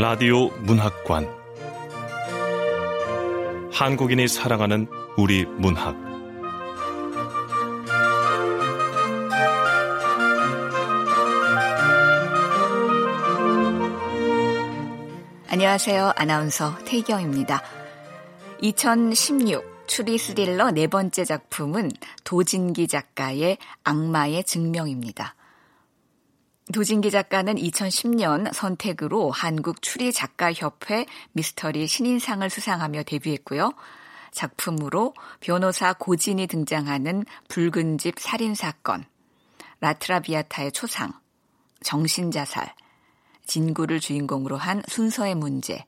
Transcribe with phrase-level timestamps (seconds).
[0.00, 1.28] 라디오 문학관
[3.72, 5.96] 한국인이 사랑하는 우리 문학
[15.48, 16.12] 안녕하세요.
[16.14, 17.60] 아나운서 태경입니다.
[18.60, 21.90] 2016 추리 스릴러 네 번째 작품은
[22.22, 25.34] 도진기 작가의 악마의 증명입니다.
[26.72, 33.72] 도진기 작가는 2010년 선택으로 한국 추리 작가 협회 미스터리 신인상을 수상하며 데뷔했고요.
[34.32, 39.06] 작품으로 변호사 고진이 등장하는 붉은 집 살인 사건,
[39.80, 41.12] 라트라비아타의 초상,
[41.82, 42.74] 정신자살,
[43.46, 45.86] 진구를 주인공으로 한 순서의 문제,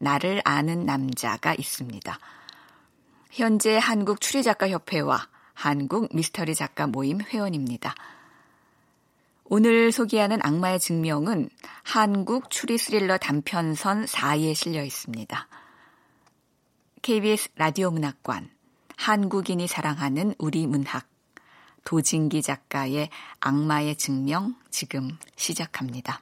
[0.00, 2.18] 나를 아는 남자가 있습니다.
[3.30, 7.94] 현재 한국 추리작가협회와 한국 미스터리 작가 모임 회원입니다.
[9.50, 11.48] 오늘 소개하는 악마의 증명은
[11.82, 15.48] 한국 추리 스릴러 단편선 4에 실려 있습니다.
[17.00, 18.50] KBS 라디오 문학관,
[18.98, 21.08] 한국인이 사랑하는 우리 문학,
[21.84, 23.08] 도진기 작가의
[23.40, 26.20] 악마의 증명 지금 시작합니다.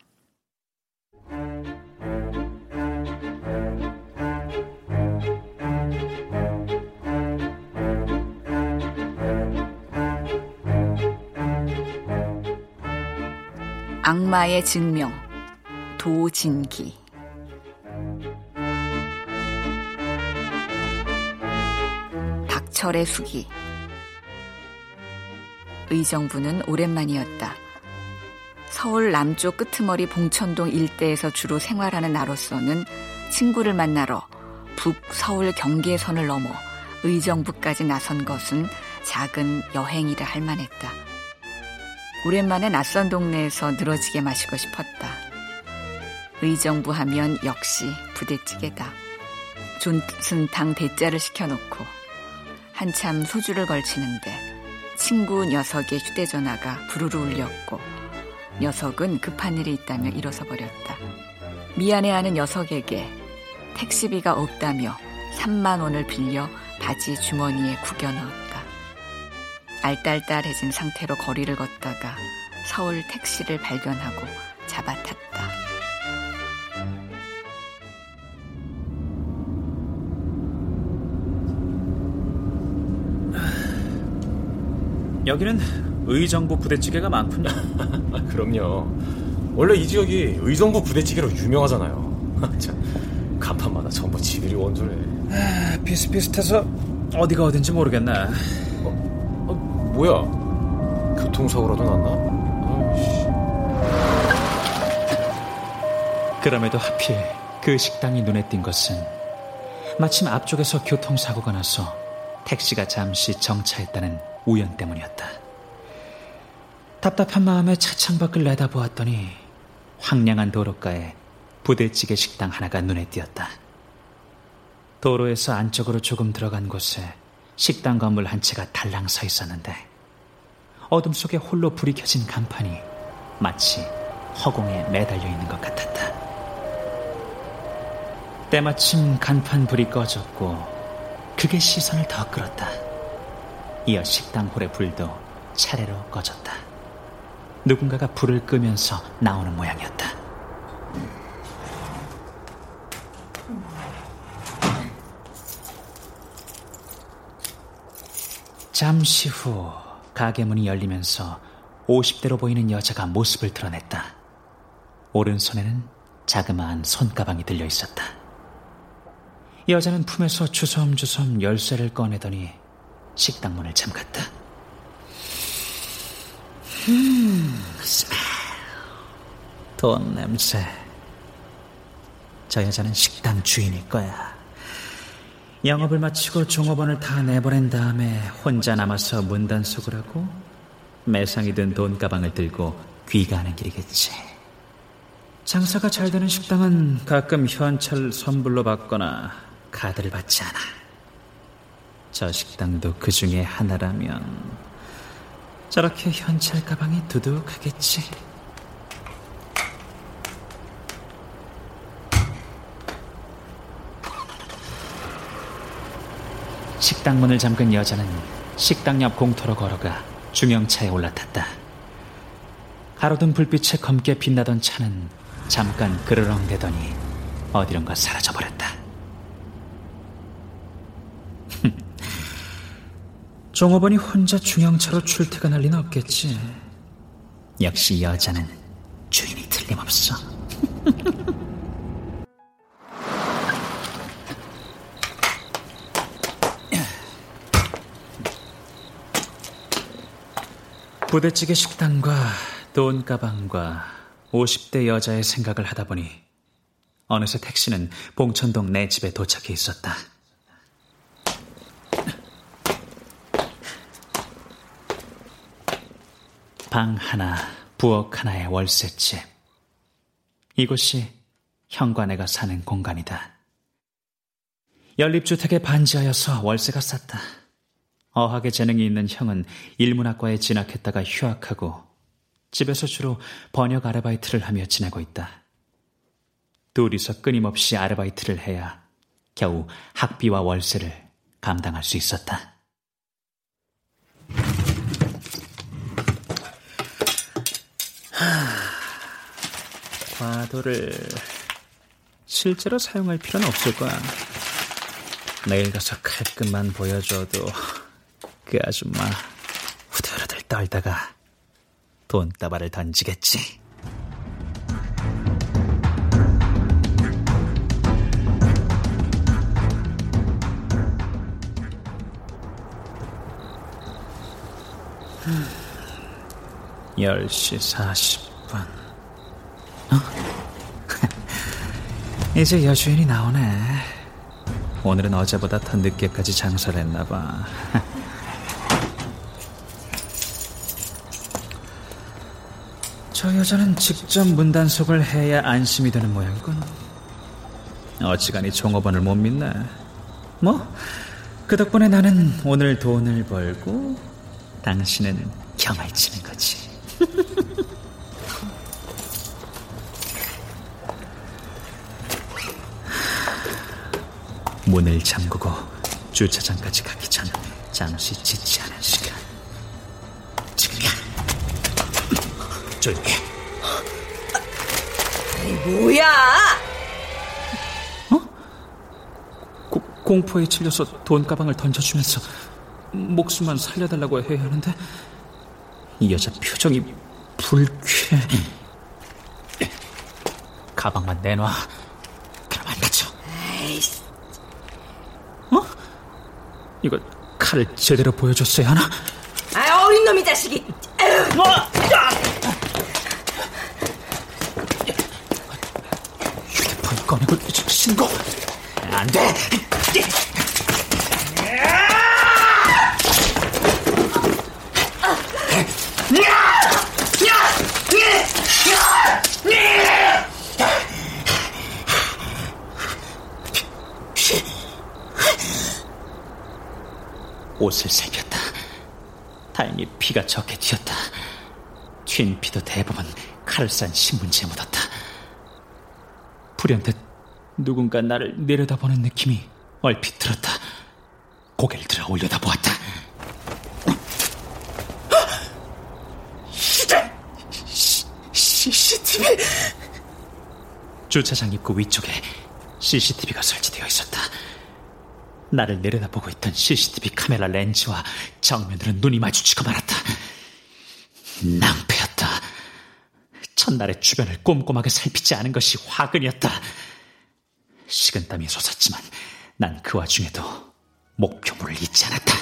[14.08, 15.12] 악마의 증명
[15.98, 16.96] 도진기
[22.46, 23.48] 박철의 수기
[25.90, 27.52] 의정부는 오랜만이었다.
[28.68, 32.84] 서울 남쪽 끄트머리 봉천동 일대에서 주로 생활하는 나로서는
[33.32, 34.24] 친구를 만나러
[34.76, 36.48] 북서울 경계선을 넘어
[37.02, 38.66] 의정부까지 나선 것은
[39.02, 41.05] 작은 여행이라 할 만했다.
[42.26, 45.08] 오랜만에 낯선 동네에서 늘어지게 마시고 싶었다.
[46.42, 48.90] 의정부 하면 역시 부대찌개다.
[49.80, 51.84] 존슨탕 대짜를 시켜놓고
[52.72, 54.56] 한참 소주를 걸치는데
[54.96, 57.78] 친구 녀석의 휴대전화가 부르르 울렸고
[58.60, 60.96] 녀석은 급한 일이 있다며 일어서 버렸다.
[61.76, 63.08] 미안해하는 녀석에게
[63.76, 64.96] 택시비가 없다며
[65.36, 66.48] 3만 원을 빌려
[66.80, 68.45] 바지 주머니에 구겨 넣었다.
[69.86, 72.16] 알딸딸해진 상태로 거리를 걷다가
[72.66, 74.26] 서울 택시를 발견하고
[74.66, 75.16] 잡아탔다.
[85.24, 85.60] 여기는
[86.06, 87.48] 의정부 부대찌개가 많군요.
[88.30, 88.90] 그럼요.
[89.54, 92.40] 원래 이 지역이 의정부 부대찌개로 유명하잖아요.
[93.38, 94.92] 간판마다 전부 지들이 원조래.
[95.30, 96.66] 아, 비슷비슷해서
[97.14, 98.12] 어디가 어딘지 모르겠네.
[99.96, 100.20] 뭐야?
[101.16, 102.36] 교통사고라도 났나?
[106.42, 107.16] 그럼에도 하필
[107.62, 108.94] 그 식당이 눈에 띈 것은
[109.98, 111.96] 마침 앞쪽에서 교통사고가 나서
[112.44, 115.26] 택시가 잠시 정차했다는 우연 때문이었다.
[117.00, 119.30] 답답한 마음에 차창 밖을 내다보았더니
[119.98, 121.14] 황량한 도로가에
[121.64, 123.48] 부대찌개 식당 하나가 눈에 띄었다.
[125.00, 127.14] 도로에서 안쪽으로 조금 들어간 곳에
[127.56, 129.74] 식당 건물 한 채가 달랑 서 있었는데
[130.90, 132.78] 어둠 속에 홀로 불이 켜진 간판이
[133.38, 133.80] 마치
[134.44, 135.96] 허공에 매달려 있는 것 같았다.
[138.50, 142.68] 때마침 간판 불이 꺼졌고 그게 시선을 더 끌었다.
[143.86, 145.10] 이어 식당 홀의 불도
[145.54, 146.52] 차례로 꺼졌다.
[147.64, 150.25] 누군가가 불을 끄면서 나오는 모양이었다.
[158.76, 159.72] 잠시 후
[160.12, 161.40] 가게 문이 열리면서
[161.88, 164.04] 50대로 보이는 여자가 모습을 드러냈다.
[165.14, 165.82] 오른손에는
[166.26, 168.04] 자그마한 손가방이 들려 있었다.
[169.66, 172.50] 여자는 품에서 주섬주섬 열쇠를 꺼내더니
[173.14, 174.20] 식당 문을 잠갔다.
[176.90, 178.14] 음, 스멜.
[179.78, 180.62] 돈 냄새.
[182.50, 184.35] 저 여자는 식당 주인일 거야.
[185.66, 190.26] 영업을 마치고 종업원을 다 내보낸 다음에 혼자 남아서 문단속을 하고
[191.04, 192.78] 매상이 든 돈 가방을 들고
[193.08, 194.10] 귀가하는 길이겠지.
[195.44, 199.32] 장사가 잘 되는 식당은 가끔 현찰 선불로 받거나
[199.70, 200.58] 카드를 받지 않아.
[202.10, 204.24] 저 식당도 그 중에 하나라면
[205.70, 208.02] 저렇게 현찰 가방이 두둑하겠지.
[217.06, 218.04] 식당 문을 잠근 여자는
[218.56, 221.46] 식당 옆 공터로 걸어가 중형차에 올라탔다.
[222.96, 225.08] 가로등 불빛에 검게 빛나던 차는
[225.46, 226.94] 잠깐 그르렁대더니
[227.52, 228.72] 어디론가 사라져버렸다.
[233.52, 236.36] 종업원이 혼자 중형차로 출퇴근할 리는 없겠지.
[237.60, 238.48] 역시 여자는
[239.10, 240.16] 주인이 틀림없어.
[251.16, 252.12] 부대찌개 식당과
[252.74, 253.86] 돈 가방과
[254.32, 256.10] 50대 여자의 생각을 하다 보니
[257.06, 259.94] 어느새 택시는 봉천동 내 집에 도착해 있었다.
[266.68, 267.34] 방 하나,
[267.78, 269.18] 부엌 하나의 월세집.
[270.56, 271.10] 이곳이
[272.04, 273.32] 내가 사는 공간이다.
[274.98, 277.45] 연립주택에 반지하여서 월세가 쌌다.
[278.16, 279.44] 어학의 재능이 있는 형은
[279.76, 281.84] 일문학과에 진학했다가 휴학하고
[282.50, 283.20] 집에서 주로
[283.52, 285.42] 번역 아르바이트를 하며 지내고 있다.
[286.72, 288.82] 둘이서 끊임없이 아르바이트를 해야
[289.34, 290.90] 겨우 학비와 월세를
[291.42, 292.54] 감당할 수 있었다.
[300.18, 300.94] 과도를
[302.24, 303.92] 실제로 사용할 필요는 없을 거야.
[305.46, 307.46] 내일 가서 칼끝만 보여줘도
[308.46, 309.00] 그 아줌마
[309.90, 311.14] 후들후들 떨다가
[312.08, 313.60] 돈다발을 던지겠지.
[326.98, 328.56] 열시 40분.
[329.90, 329.96] 어?
[332.40, 333.86] 이제 여주인이 나오네.
[334.84, 337.44] 오늘은 어제보다 더 늦게까지 장사를 했나봐.
[343.26, 346.54] 저 여자는 직접 문단속을 해야 안심이 되는 모양군.
[348.00, 349.52] 어지간히 종업원을 못 믿네.
[350.38, 350.72] 뭐,
[351.48, 353.98] 그 덕분에 나는 오늘 돈을 벌고
[354.62, 356.70] 당신은 경을 치는 거지.
[364.66, 365.50] 문을 잠그고
[366.12, 367.26] 주차장까지 가기 전
[367.72, 369.15] 잠시 지체하는 시간.
[372.94, 373.00] 해.
[375.64, 376.12] 뭐야?
[379.70, 382.20] 고, 공포에 질려서 돈 가방을 던져주면서
[382.92, 384.74] 목숨만 살려달라고 해야 하는데
[386.00, 386.82] 이 여자 표정이
[387.36, 388.18] 불쾌.
[390.74, 391.50] 가방만 내놔.
[392.48, 393.08] 그럼 안 다쳐.
[395.50, 395.66] 어?
[396.82, 396.98] 이거
[397.38, 398.88] 칼을 제대로 보여줬어야 하나?
[399.54, 400.64] 아, 어린 놈이 자식이.
[401.00, 401.42] 에휴.
[406.48, 407.36] 휴대폰 꺼내고
[407.86, 408.08] 신고.
[408.90, 409.20] 안 돼.
[427.60, 428.38] 옷을 살폈다.
[429.52, 430.92] 다행히 피가 적게 튀었다.
[432.04, 433.06] 튄 피도 대부분
[433.44, 434.80] 칼을 싼 신문지에 묻었다.
[436.56, 437.05] 불현듯
[437.58, 439.40] 누군가 나를 내려다보는 느낌이
[439.82, 440.50] 얼핏 들었다.
[441.56, 442.72] 고개를 들어 올려다 보았다.
[448.32, 449.36] CCTV!
[451.08, 452.10] 주차장 입구 위쪽에
[452.80, 454.20] CCTV가 설치되어 있었다.
[455.50, 458.02] 나를 내려다보고 있던 CCTV 카메라 렌즈와
[458.40, 459.96] 정면으로 눈이 마주치고 말았다.
[461.60, 462.28] 낭패였다.
[463.54, 466.50] 첫날의 주변을 꼼꼼하게 살피지 않은 것이 화근이었다.
[467.88, 469.00] 식은땀이 솟았지만
[469.58, 470.42] 난 그 와중에도
[471.16, 472.36] 목표물을 잊지 않았다.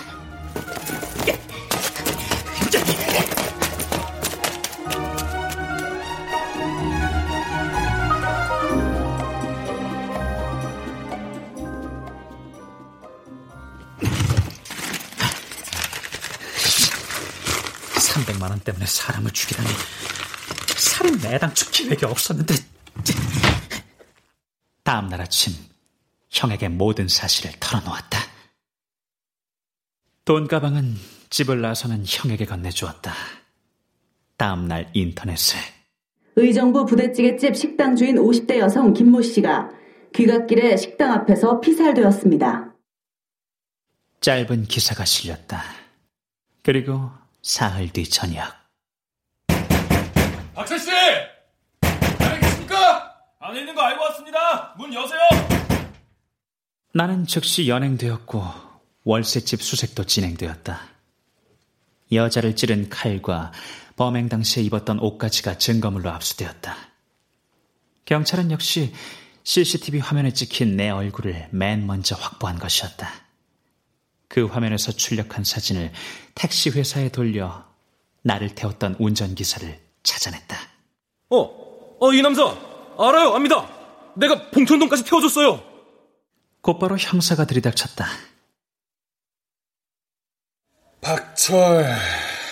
[18.01, 19.69] 삼백만 원 때문에 사람을 죽이다니
[20.77, 22.55] 살인 내당초 기획이 없었는데.
[24.85, 25.53] 다음 날 아침
[26.31, 28.19] 형에게 모든 사실을 털어놓았다.
[30.25, 30.95] 돈 가방은
[31.31, 33.13] 집을 나서는 형에게 건네주었다.
[34.37, 35.59] 다음 날 인터넷에
[36.37, 39.71] 의정부 부대찌개집 식당 주인 50대 여성 김모 씨가
[40.15, 42.75] 귀갓길에 식당 앞에서 피살되었습니다.
[44.21, 45.63] 짧은 기사가 실렸다.
[46.63, 47.11] 그리고
[47.43, 48.53] 사흘 뒤 저녁.
[50.55, 50.91] 박철 씨!
[53.47, 54.75] 안에 있는 거 알고 왔습니다.
[54.79, 55.21] 문 여세요.
[56.95, 58.43] 나는 즉시 연행되었고
[59.05, 60.81] 월세집 수색도 진행되었다.
[62.11, 63.53] 여자를 찌른 칼과
[63.97, 66.75] 범행 당시에 입었던 옷가지가 증거물로 압수되었다.
[68.07, 68.95] 경찰은 역시
[69.43, 73.11] CCTV 화면에 찍힌 내 얼굴을 맨 먼저 확보한 것이었다.
[74.29, 75.93] 그 화면에서 출력한 사진을
[76.35, 77.67] 택시 회사에 돌려
[78.23, 80.57] 나를 태웠던 운전기사를 찾아냈다.
[81.29, 82.74] 어, 어, 이 남자.
[82.99, 83.69] 알아요, 압니다.
[84.15, 85.63] 내가 봉천동까지 태워줬어요.
[86.61, 88.07] 곧바로 형사가 들이닥쳤다.
[91.01, 91.85] 박철,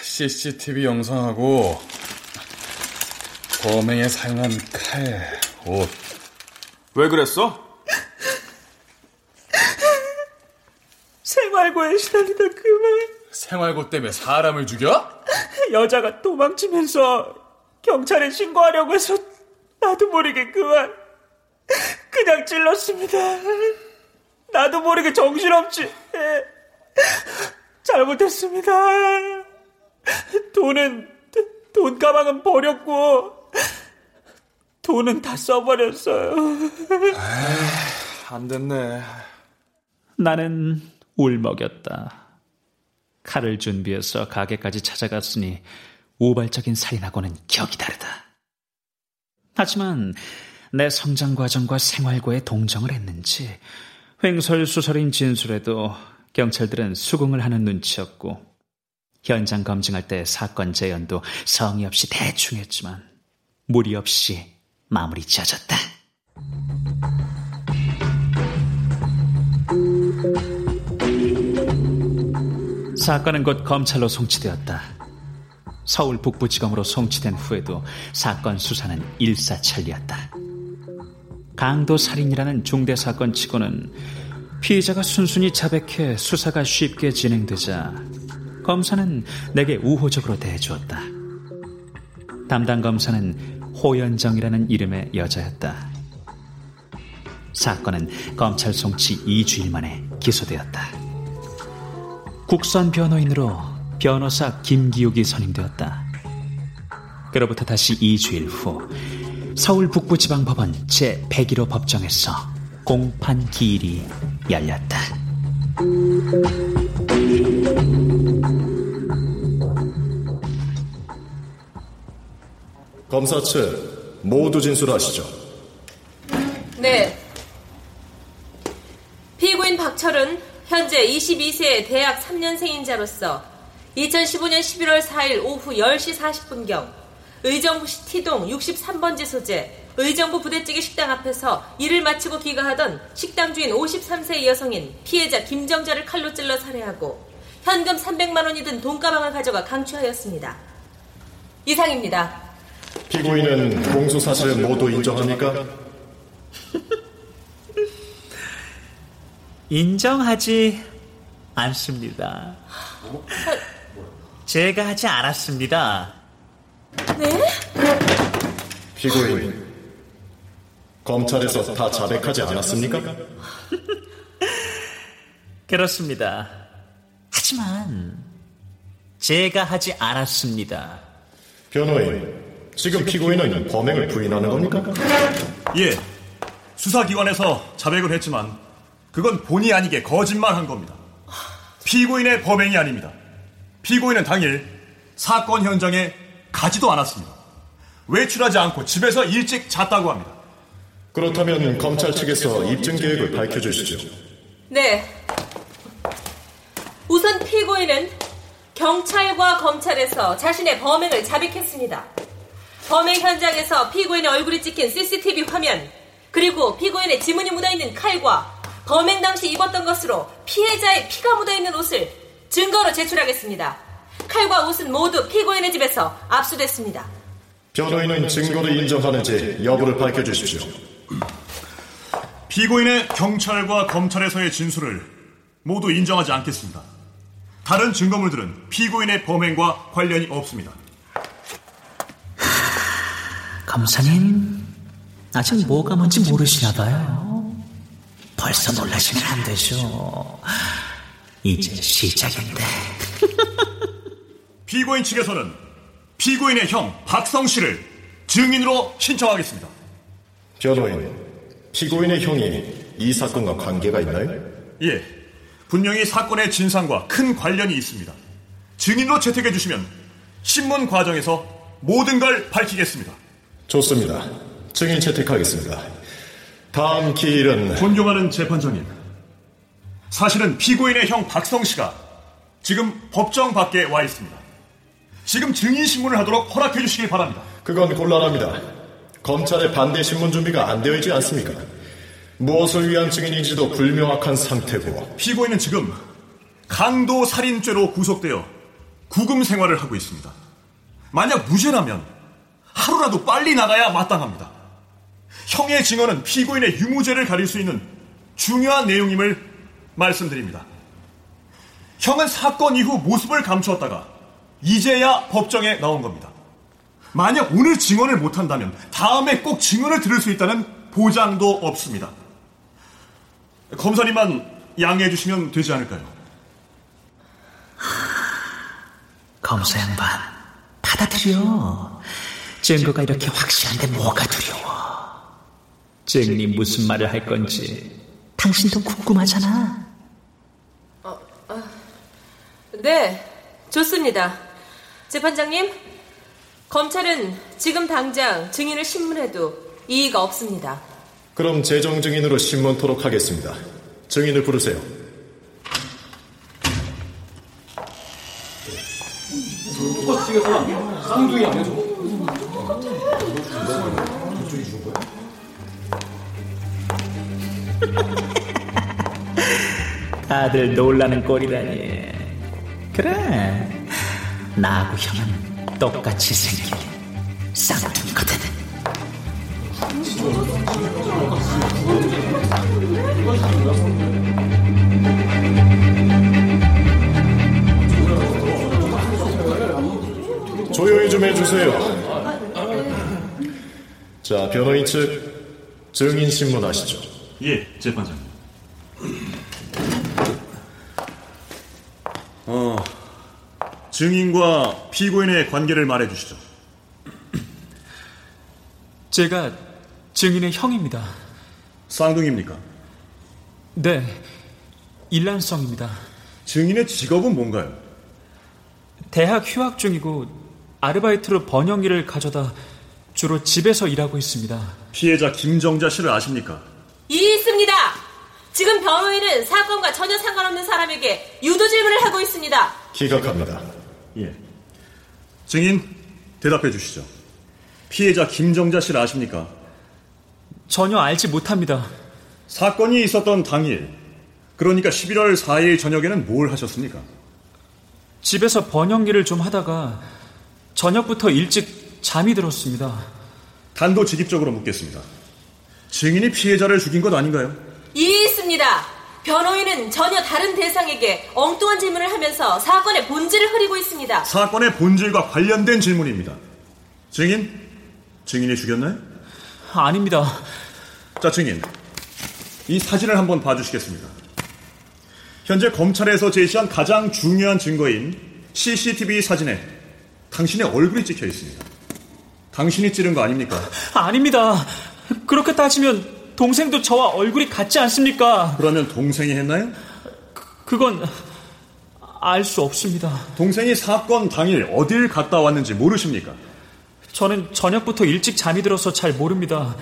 [0.03, 1.81] CCTV 영상하고
[3.63, 5.89] 범행에 사용한 칼, 옷.
[6.95, 7.73] 왜 그랬어?
[11.23, 15.23] 생활고에 시달리다 그만 생활고 때문에 사람을 죽여?
[15.73, 17.35] 여자가 도망치면서
[17.81, 19.17] 경찰에 신고하려고 해서
[19.83, 20.93] 나도 모르게 그만
[22.11, 23.19] 그냥 찔렀습니다.
[24.53, 25.93] 나도 모르게 정신없지.
[27.83, 28.73] 잘못했습니다.
[30.55, 31.09] 돈은
[31.75, 33.51] 돈 가방은 버렸고
[34.83, 36.35] 돈은 다 써버렸어요.
[38.31, 39.03] 안 됐네.
[40.17, 40.83] 나는
[41.17, 42.23] 울먹였다.
[43.23, 45.63] 칼을 준비해서 가게까지 찾아갔으니
[46.19, 48.07] 우발적인 살인하고는 격이 다르다.
[49.55, 50.15] 하지만
[50.73, 53.51] 내 성장 과정과 생활고에 동정을 했는지
[54.25, 55.95] 횡설수설인 진술에도
[56.33, 58.41] 경찰들은 수긍을 하는 눈치였고
[59.23, 63.03] 현장 검증할 때 사건 재현도 성의 없이 대충 했지만
[63.67, 64.47] 무리 없이
[64.89, 65.77] 마무리 지어졌다.
[72.99, 75.02] 사건은 곧 검찰로 송치되었다.
[75.93, 77.85] 서울 북부지검으로 송치된 후에도
[78.15, 80.31] 사건 수사는 일사천리였다.
[81.55, 83.93] 강도 살인이라는 중대 사건 치고는
[84.63, 87.93] 피의자가 순순히 자백해 수사가 쉽게 진행되자
[88.65, 89.23] 검사는
[89.53, 90.99] 내게 우호적으로 대해주었다.
[92.49, 95.91] 담당 검사는 호연정이라는 이름의 여자였다.
[97.53, 100.81] 사건은 검찰 송치 2주일 만에 기소되었다.
[102.47, 106.03] 국선 변호인으로 변호사 김기욱이 선임되었다.
[107.33, 108.83] 그로부터 다시 2주일 후
[109.57, 112.33] 서울 북부지방법원 제101호 법정에서
[112.85, 114.05] 공판 기일이
[114.51, 114.99] 열렸다.
[123.09, 125.25] 검사 측 모두 진술하시죠.
[126.79, 127.17] 네.
[129.39, 133.52] 피고인 박철은 현재 22세 대학 3년생인 자로서
[133.97, 136.89] 2015년 11월 4일 오후 10시 40분경
[137.45, 144.95] 의정부시 T동 63번지 소재 의정부 부대찌개 식당 앞에서 일을 마치고 귀가하던 식당 주인 53세 여성인
[145.05, 147.31] 피해자 김정자를 칼로 찔러 살해하고
[147.63, 150.57] 현금 300만 원이 든 돈가방을 가져가 강취하였습니다.
[151.67, 152.41] 이상입니다.
[153.11, 155.67] 피고인은 공소 사실을 모두 인정합니까?
[159.69, 160.83] 인정하지
[161.55, 162.57] 않습니다.
[164.53, 166.13] 제가 하지 않았습니다.
[167.17, 167.43] 네?
[168.95, 169.67] 피고인,
[171.03, 173.01] 검찰에서 다 자백하지 않았습니까?
[175.67, 176.51] 그렇습니다.
[177.31, 178.23] 하지만
[179.19, 181.01] 제가 하지 않았습니다.
[181.71, 184.85] 변호인, 지금 피고인은 범행을 부인하는 겁니까?
[185.79, 185.99] 예.
[186.77, 188.55] 수사기관에서 자백을 했지만
[189.13, 190.93] 그건 본의 아니게 거짓말한 겁니다.
[191.85, 193.11] 피고인의 범행이 아닙니다.
[193.83, 194.67] 피고인은 당일
[195.17, 196.15] 사건 현장에
[196.51, 197.33] 가지도 않았습니다.
[198.09, 200.31] 외출하지 않고 집에서 일찍 잤다고 합니다.
[201.13, 204.09] 그렇다면 검찰 측에서 입증 계획을 밝혀주시죠.
[204.69, 205.05] 네.
[207.09, 208.09] 우선 피고인은
[208.75, 212.05] 경찰과 검찰에서 자신의 범행을 자백했습니다.
[212.89, 215.91] 범행 현장에서 피고인의 얼굴이 찍힌 CCTV 화면,
[216.31, 222.22] 그리고 피고인의 지문이 묻어있는 칼과 범행 당시 입었던 것으로 피해자의 피가 묻어있는 옷을
[222.53, 223.77] 증거로 제출하겠습니다.
[224.29, 227.07] 칼과 옷은 모두 피고인의 집에서 압수됐습니다.
[227.73, 230.61] 변호인은 증거를 인정하는지 여부를 밝혀주십시오.
[232.49, 235.03] 피고인의 경찰과 검찰에서의 진술을
[235.63, 236.83] 모두 인정하지 않겠습니다.
[237.65, 240.73] 다른 증거물들은 피고인의 범행과 관련이 없습니다.
[243.65, 244.63] 검사님,
[245.33, 247.51] 아직 뭐가 뭔지 모르시나 봐요.
[248.37, 250.39] 벌써 놀라시면 안 되죠.
[251.43, 252.63] 이제 시작인데.
[254.67, 255.53] 피고인 측에서는
[256.19, 257.85] 피고인의 형 박성 씨를
[258.27, 259.69] 증인으로 신청하겠습니다.
[260.61, 261.11] 변호인,
[261.73, 262.65] 피고인의 형이
[262.99, 264.41] 이 사건과 관계가 있나요?
[264.83, 265.03] 예,
[265.69, 268.13] 분명히 사건의 진상과 큰 관련이 있습니다.
[268.77, 269.85] 증인으로 채택해 주시면
[270.43, 271.47] 신문 과정에서
[271.81, 273.13] 모든 걸 밝히겠습니다.
[273.67, 274.31] 좋습니다.
[274.73, 275.83] 증인 채택하겠습니다.
[276.71, 279.02] 다음 기일은 존경하는 재판장님.
[280.13, 281.95] 사실은 피고인의 형 박성 씨가
[282.63, 284.37] 지금 법정 밖에 와 있습니다.
[285.25, 287.41] 지금 증인 신문을 하도록 허락해 주시길 바랍니다.
[287.65, 288.61] 그건 곤란합니다.
[289.23, 291.53] 검찰의 반대 신문 준비가 안 되어 있지 않습니까?
[292.37, 295.91] 무엇을 위한 증인인지도 불명확한 상태고 피고인은 지금
[296.69, 298.45] 강도 살인죄로 구속되어
[299.09, 300.31] 구금 생활을 하고 있습니다.
[301.11, 302.05] 만약 무죄라면
[302.75, 304.51] 하루라도 빨리 나가야 마땅합니다.
[305.47, 307.81] 형의 증언은 피고인의 유무죄를 가릴 수 있는
[308.37, 309.52] 중요한 내용임을
[309.95, 310.65] 말씀드립니다.
[311.99, 314.07] 형은 사건 이후 모습을 감추었다가
[314.63, 316.29] 이제야 법정에 나온 겁니다.
[317.13, 322.11] 만약 오늘 증언을 못한다면 다음에 꼭 증언을 들을 수 있다는 보장도 없습니다.
[323.77, 326.03] 검사님만 양해해 주시면 되지 않을까요?
[329.41, 330.07] 검사 양반,
[330.81, 332.01] 받아들여.
[332.63, 334.73] 증거가 이렇게 확실한데 뭐가 두려워.
[336.07, 338.02] 증인이 무슨 말을 할 건지
[338.43, 339.87] 당신도 궁금하잖아.
[341.05, 341.19] 어,
[341.49, 341.63] 어.
[342.83, 343.25] 네,
[343.71, 344.37] 좋습니다.
[345.09, 345.71] 재판장님,
[346.69, 350.81] 검찰은 지금 당장 증인을 신문해도 이의가 없습니다.
[351.35, 353.55] 그럼 재정 증인으로 신문토록 하겠습니다.
[354.09, 354.81] 증인을 부르세요.
[361.07, 361.83] 쌍둥이 아니야 저거?
[370.33, 372.11] 다들 놀라는 꼴이라니.
[372.95, 373.69] 그래.
[374.57, 376.75] 나하고 형은 똑같이 생긴
[377.53, 378.39] 쌍둥이거든.
[390.73, 391.73] 조용히 좀 해주세요.
[394.23, 397.01] 자, 변호인 측 증인 신문하시죠.
[397.43, 398.23] 예, 재판장님.
[402.55, 402.77] 어,
[404.03, 406.37] 증인과 피고인의 관계를 말해 주시죠.
[409.13, 409.53] 제가
[410.13, 411.05] 증인의 형입니다.
[411.87, 412.59] 쌍둥이입니까?
[413.75, 414.05] 네,
[415.11, 415.89] 일란성입니다.
[416.47, 417.73] 증인의 직업은 뭔가요?
[419.13, 420.27] 대학 휴학 중이고
[420.81, 422.53] 아르바이트로 번영일을 가져다
[423.15, 424.61] 주로 집에서 일하고 있습니다.
[424.91, 426.61] 피해자 김정자 씨를 아십니까?
[427.09, 427.73] 이의 있습니다.
[428.53, 432.75] 지금 변호인은 사건과 전혀 상관없는 사람에게 유도 질문을 하고 있습니다.
[432.95, 433.72] 기각합니다.
[434.19, 434.35] 예.
[435.47, 435.83] 증인
[436.41, 437.05] 대답해 주시죠.
[437.89, 439.49] 피해자 김정자 씨를 아십니까?
[440.69, 441.87] 전혀 알지 못합니다.
[442.49, 443.89] 사건이 있었던 당일,
[444.57, 447.01] 그러니까 11월 4일 저녁에는 뭘 하셨습니까?
[448.23, 450.01] 집에서 번영일을 좀 하다가
[450.75, 453.05] 저녁부터 일찍 잠이 들었습니다.
[453.75, 455.01] 단도직입적으로 묻겠습니다.
[455.91, 457.55] 증인이 피해자를 죽인 것 아닌가요?
[457.95, 458.65] 이의 있습니다.
[459.25, 464.25] 변호인은 전혀 다른 대상에게 엉뚱한 질문을 하면서 사건의 본질을 흐리고 있습니다.
[464.25, 466.35] 사건의 본질과 관련된 질문입니다.
[467.11, 467.61] 증인,
[468.25, 468.97] 증인이 죽였나요?
[469.73, 470.41] 아닙니다.
[471.23, 471.63] 자, 증인.
[472.69, 474.09] 이 사진을 한번 봐주시겠습니까?
[475.45, 478.19] 현재 검찰에서 제시한 가장 중요한 증거인
[478.53, 479.61] CCTV 사진에
[480.31, 481.65] 당신의 얼굴이 찍혀 있습니다.
[482.53, 483.59] 당신이 찌른 거 아닙니까?
[483.95, 484.67] 아닙니다.
[485.27, 488.55] 그렇게 따지면 동생도 저와 얼굴이 같지 않습니까?
[488.59, 489.69] 그러면 동생이 했나요?
[490.65, 491.05] 그건
[492.21, 493.19] 알 수 없습니다.
[493.37, 496.33] 동생이 사건 당일 어딜 갔다 왔는지 모르십니까?
[497.13, 499.77] 저는 저녁부터 일찍 잠이 들어서 잘 모릅니다.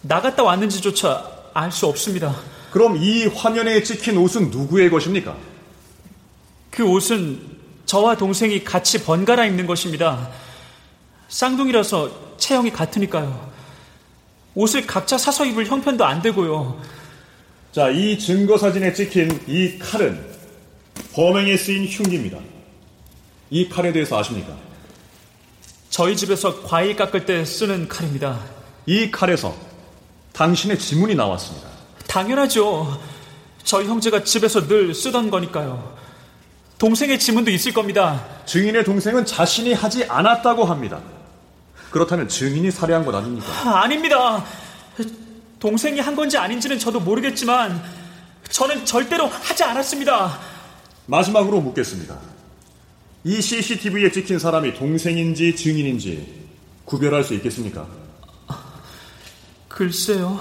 [0.00, 2.34] 나갔다 왔는지조차 알 수 없습니다.
[2.72, 5.36] 그럼 이 화면에 찍힌 옷은 누구의 것입니까?
[6.70, 7.40] 그 옷은
[7.86, 10.30] 저와 동생이 같이 번갈아 입는 것입니다.
[11.28, 13.50] 쌍둥이라서 체형이 같으니까요.
[14.56, 16.80] 옷을 각자 사서 입을 형편도 안 되고요.
[17.72, 20.18] 자, 이 증거 사진에 찍힌 이 칼은
[21.12, 22.38] 범행에 쓰인 흉기입니다.
[23.50, 24.56] 이 칼에 대해서 아십니까?
[25.90, 28.40] 저희 집에서 과일 깎을 때 쓰는 칼입니다.
[28.86, 29.54] 이 칼에서
[30.32, 31.68] 당신의 지문이 나왔습니다.
[32.08, 32.98] 당연하죠.
[33.62, 35.96] 저희 형제가 집에서 늘 쓰던 거니까요.
[36.78, 38.24] 동생의 지문도 있을 겁니다.
[38.46, 41.00] 증인의 동생은 자신이 하지 않았다고 합니다.
[41.90, 43.46] 그렇다면 증인이 살해한 것 아닙니까?
[43.64, 44.44] 아, 아닙니다.
[45.58, 47.82] 동생이 한 건지 아닌지는 저도 모르겠지만
[48.50, 50.38] 저는 절대로 하지 않았습니다.
[51.06, 52.18] 마지막으로 묻겠습니다.
[53.24, 56.46] 이 CCTV에 찍힌 사람이 동생인지 증인인지
[56.84, 57.86] 구별할 수 있겠습니까?
[59.68, 60.40] 글쎄요.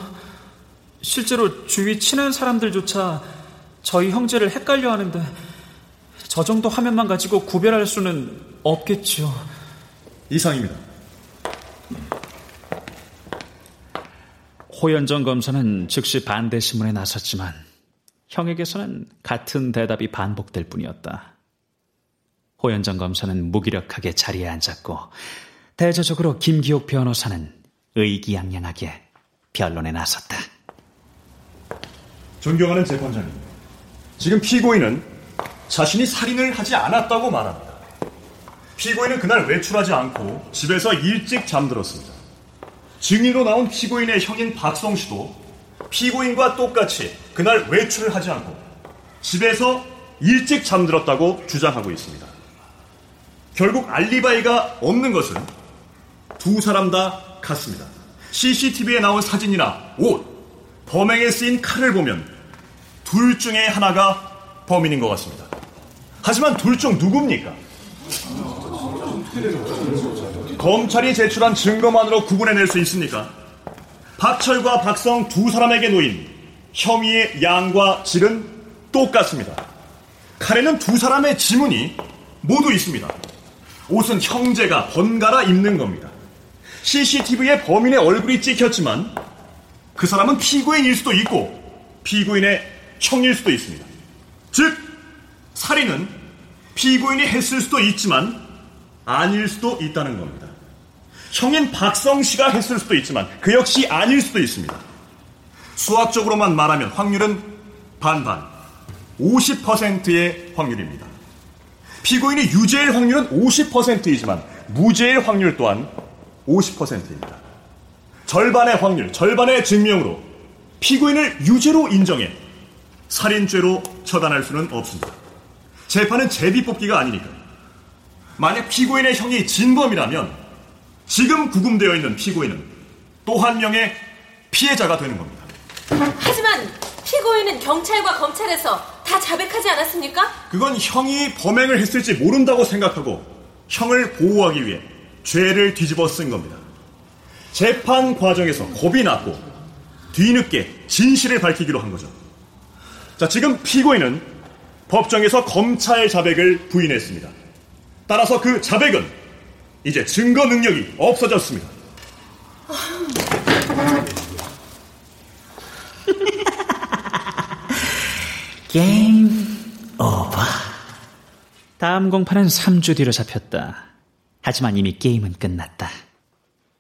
[1.02, 3.22] 실제로 주위 친한 사람들조차
[3.84, 5.24] 저희 형제를 헷갈려 하는데
[6.28, 9.34] 저 정도 화면만 가지고 구별할 수는 없겠죠.
[10.30, 10.85] 이상입니다.
[14.86, 17.56] 호연정 검사는 즉시 반대 신문에 나섰지만
[18.28, 21.34] 형에게서는 같은 대답이 반복될 뿐이었다.
[22.62, 25.00] 호연정 검사는 무기력하게 자리에 앉았고
[25.76, 27.52] 대조적으로 김기옥 변호사는
[27.96, 28.94] 의기양양하게
[29.54, 30.38] 변론에 나섰다.
[32.42, 33.34] 존경하는 재판장님,
[34.20, 35.04] 지금 피고인은
[35.68, 37.74] 자신이 살인을 하지 않았다고 말합니다.
[38.78, 42.15] 피고인은 그날 외출하지 않고 집에서 일찍 잠들었습니다.
[43.06, 45.36] 증인으로 나온 피고인의 형인 박성 씨도
[45.92, 48.58] 피고인과 똑같이 그날 외출을 하지 않고
[49.22, 49.86] 집에서
[50.20, 52.26] 일찍 잠들었다고 주장하고 있습니다.
[53.54, 55.36] 결국 알리바이가 없는 것은
[56.40, 57.86] 두 사람 다 같습니다.
[58.32, 60.26] CCTV에 나온 사진이나 옷,
[60.88, 62.28] 범행에 쓰인 칼을 보면
[63.04, 65.46] 둘 중에 하나가 범인인 것 같습니다.
[66.24, 67.54] 하지만 둘 중 누굽니까?
[70.66, 73.30] 검찰이 제출한 증거만으로 구분해낼 수 있습니까?
[74.18, 76.28] 박철과 박성 두 사람에게 놓인
[76.74, 78.44] 혐의의 양과 질은
[78.92, 79.54] 똑같습니다.
[80.40, 81.96] 칼에는 두 사람의 지문이
[82.42, 83.08] 모두 있습니다.
[83.90, 86.10] 옷은 형제가 번갈아 입는 겁니다.
[86.82, 89.14] CCTV에 범인의 얼굴이 찍혔지만
[89.96, 91.62] 그 사람은 피고인일 수도 있고
[92.04, 92.64] 피고인의
[93.02, 93.86] 형일 수도 있습니다.
[94.52, 94.76] 즉,
[95.54, 96.10] 살인은
[96.74, 98.44] 피고인이 했을 수도 있지만
[99.06, 100.55] 아닐 수도 있다는 겁니다.
[101.36, 104.74] 형인 박성 씨가 했을 수도 있지만 그 역시 아닐 수도 있습니다.
[105.76, 107.44] 수학적으로만 말하면 확률은
[108.00, 108.42] 반반,
[109.20, 111.06] 50%의 확률입니다.
[112.04, 115.90] 피고인이 유죄일 확률은 50%이지만 무죄일 확률 또한
[116.48, 117.36] 50%입니다.
[118.26, 120.24] 절반의 확률, 절반의 증명으로
[120.80, 122.32] 피고인을 유죄로 인정해
[123.10, 125.10] 살인죄로 처단할 수는 없습니다.
[125.88, 127.26] 재판은 제비 뽑기가 아니니까.
[128.38, 130.45] 만약 피고인의 형이 진범이라면
[131.08, 132.64] 지금 구금되어 있는 피고인은
[133.26, 133.92] 또 한 명의
[134.52, 135.44] 피해자가 되는 겁니다.
[136.20, 136.70] 하지만
[137.04, 140.32] 피고인은 경찰과 검찰에서 다 자백하지 않았습니까?
[140.50, 143.24] 그건 형이 범행을 했을지 모른다고 생각하고
[143.68, 144.80] 형을 보호하기 위해
[145.24, 146.56] 죄를 뒤집어 쓴 겁니다.
[147.52, 149.38] 재판 과정에서 겁이 났고
[150.14, 152.10] 뒤늦게 진실을 밝히기로 한 거죠.
[153.18, 154.22] 자, 지금 피고인은
[154.88, 157.28] 법정에서 검찰 자백을 부인했습니다.
[158.08, 159.06] 따라서 그 자백은
[159.86, 161.70] 이제 증거 능력이 없어졌습니다.
[168.68, 169.30] 게임
[169.94, 170.36] 오버.
[171.78, 173.92] 다음 공판은 3주 뒤로 잡혔다.
[174.42, 175.88] 하지만 이미 게임은 끝났다.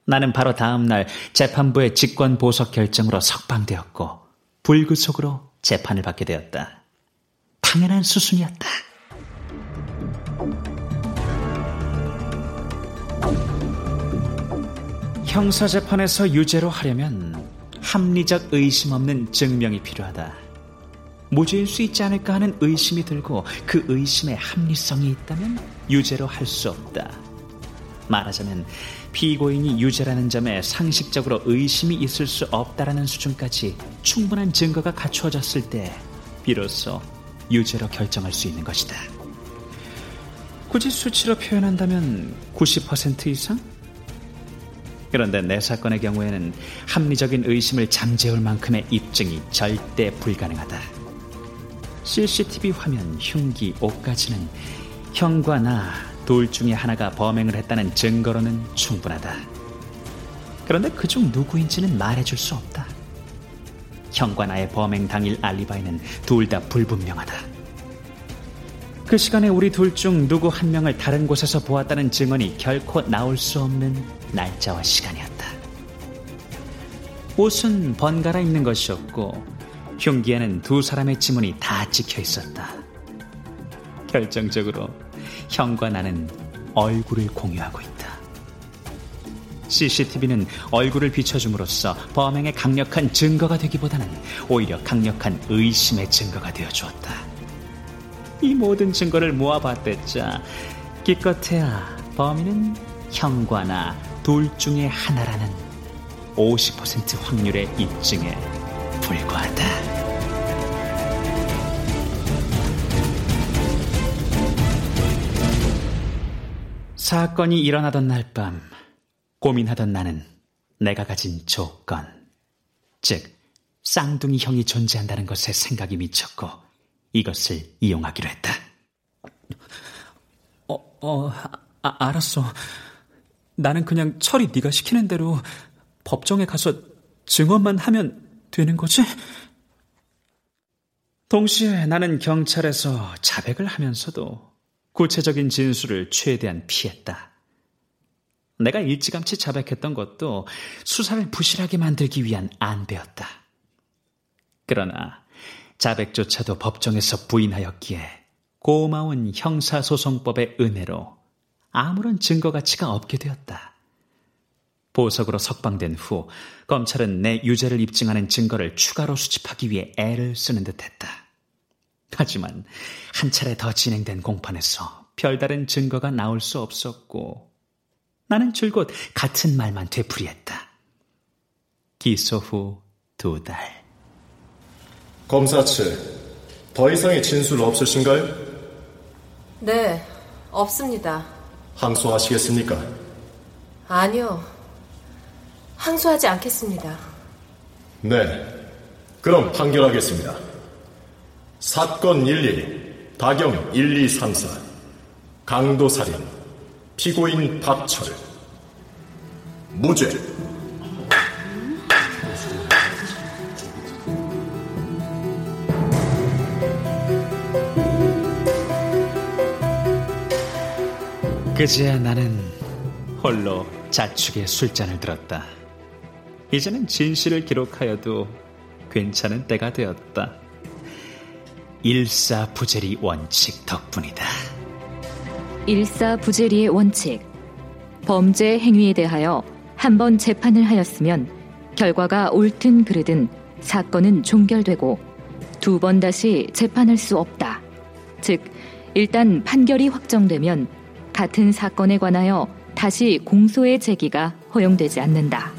[0.07, 4.19] 나는 바로 다음 날 재판부의 직권 보석 결정으로 석방되었고
[4.63, 6.81] 불구속으로 재판을 받게 되었다.
[7.61, 8.67] 당연한 수순이었다.
[15.35, 17.45] 형사재판에서 유죄로 하려면
[17.81, 20.33] 합리적 의심 없는 증명이 필요하다.
[21.29, 27.11] 무죄일 수 있지 않을까 하는 의심이 들고 그 의심에 합리성이 있다면 유죄로 할 수 없다.
[28.07, 28.65] 말하자면
[29.11, 35.93] 피고인이 유죄라는 점에 상식적으로 의심이 있을 수 없다라는 수준까지 충분한 증거가 갖추어졌을 때
[36.45, 37.01] 비로소
[37.51, 38.95] 유죄로 결정할 수 있는 것이다.
[40.69, 43.74] 굳이 수치로 표현한다면 90% 이상?
[45.15, 46.51] 그런데 내 사건의 경우에는
[46.89, 50.77] 합리적인 의심을 잠재울 만큼의 입증이 절대 불가능하다.
[52.03, 54.37] CCTV 화면, 흉기, 옷까지는
[55.13, 55.93] 형과 나
[56.25, 59.33] 둘 중에 하나가 범행을 했다는 증거로는 충분하다.
[60.67, 62.85] 그런데 그 중 누구인지는 말해줄 수 없다.
[64.11, 67.54] 형과 나의 범행 당일 알리바이는 둘 다 불분명하다.
[69.07, 73.61] 그 시간에 우리 둘 중 누구 한 명을 다른 곳에서 보았다는 증언이 결코 나올 수
[73.61, 73.95] 없는
[74.31, 75.45] 날짜와 시간이었다.
[77.37, 79.43] 옷은 번갈아 입는 것이었고
[79.99, 82.69] 흉기에는 두 사람의 지문이 다 찍혀 있었다.
[84.07, 84.89] 결정적으로
[85.49, 86.27] 형과 나는
[86.73, 88.15] 얼굴을 공유하고 있다.
[89.67, 94.09] CCTV는 얼굴을 비춰줌으로써 범행의 강력한 증거가 되기보다는
[94.49, 97.34] 오히려 강력한 의심의 증거가 되어 주었다.
[98.41, 100.41] 이 모든 증거를 모아봤댔자
[101.03, 102.75] 기껏해야 범인은
[103.11, 105.49] 형과나 둘 중에 하나라는
[106.35, 108.35] 50% 확률의 입증에
[109.01, 109.63] 불과하다.
[116.95, 118.61] 사건이 일어나던 날 밤
[119.39, 120.25] 고민하던 나는
[120.79, 122.05] 내가 가진 조건,
[123.01, 123.23] 즉
[123.83, 126.64] 쌍둥이 형이 존재한다는 것에 생각이 미쳤고
[127.15, 128.51] 이것을 이용하기로 했다.
[130.67, 131.29] 어, 어,
[131.81, 132.43] 아, 알았어.
[133.55, 135.39] 나는 그냥 철이 네가 시키는 대로
[136.03, 136.73] 법정에 가서
[137.25, 139.01] 증언만 하면 되는 거지?
[141.29, 144.53] 동시에 나는 경찰에서 자백을 하면서도
[144.91, 147.31] 구체적인 진술을 최대한 피했다.
[148.59, 150.47] 내가 일찌감치 자백했던 것도
[150.83, 153.25] 수사를 부실하게 만들기 위한 안배였다.
[154.65, 155.24] 그러나
[155.77, 158.25] 자백조차도 법정에서 부인하였기에
[158.59, 161.17] 고마운 형사소송법의 은혜로
[161.71, 163.75] 아무런 증거 가치가 없게 되었다.
[164.93, 166.29] 보석으로 석방된 후
[166.67, 171.07] 검찰은 내 유죄를 입증하는 증거를 추가로 수집하기 위해 애를 쓰는 듯했다.
[172.13, 172.63] 하지만
[173.13, 177.51] 한 차례 더 진행된 공판에서 별다른 증거가 나올 수 없었고
[178.27, 180.69] 나는 줄곧 같은 말만 되풀이했다.
[181.99, 182.85] 기소 후
[183.17, 183.84] 두 달.
[185.27, 185.97] 검사 측,
[186.73, 188.27] 더 이상의 진술 없으신가요?
[189.59, 190.05] 네,
[190.51, 191.25] 없습니다.
[191.75, 192.79] 항소하시겠습니까?
[193.87, 194.43] 아니요.
[195.77, 196.97] 항소하지 않겠습니다.
[198.01, 198.45] 네.
[199.21, 200.35] 그럼 판결하겠습니다.
[201.59, 204.47] 사건 11, 다경 1234,
[205.45, 206.13] 강도살인,
[206.97, 208.13] 피고인 박철,
[209.71, 210.09] 무죄.
[221.55, 222.37] 그제야 나는
[223.23, 225.43] 홀로 자축의 술잔을 들었다.
[226.51, 228.27] 이제는 진실을 기록하여도
[228.91, 230.33] 괜찮은 때가 되었다.
[231.83, 234.25] 일사부재리 원칙 덕분이다.
[235.67, 237.21] 일사부재리의 원칙.
[238.05, 239.41] 범죄 행위에 대하여
[239.75, 241.27] 한 번 재판을 하였으면
[241.75, 243.27] 결과가 옳든 그르든
[243.61, 244.99] 사건은 종결되고
[245.59, 247.61] 두 번 다시 재판할 수 없다.
[248.21, 248.41] 즉,
[248.93, 250.67] 일단 판결이 확정되면
[251.15, 255.53] 같은 사건에 관하여 다시 공소의 제기가 허용되지 않는다.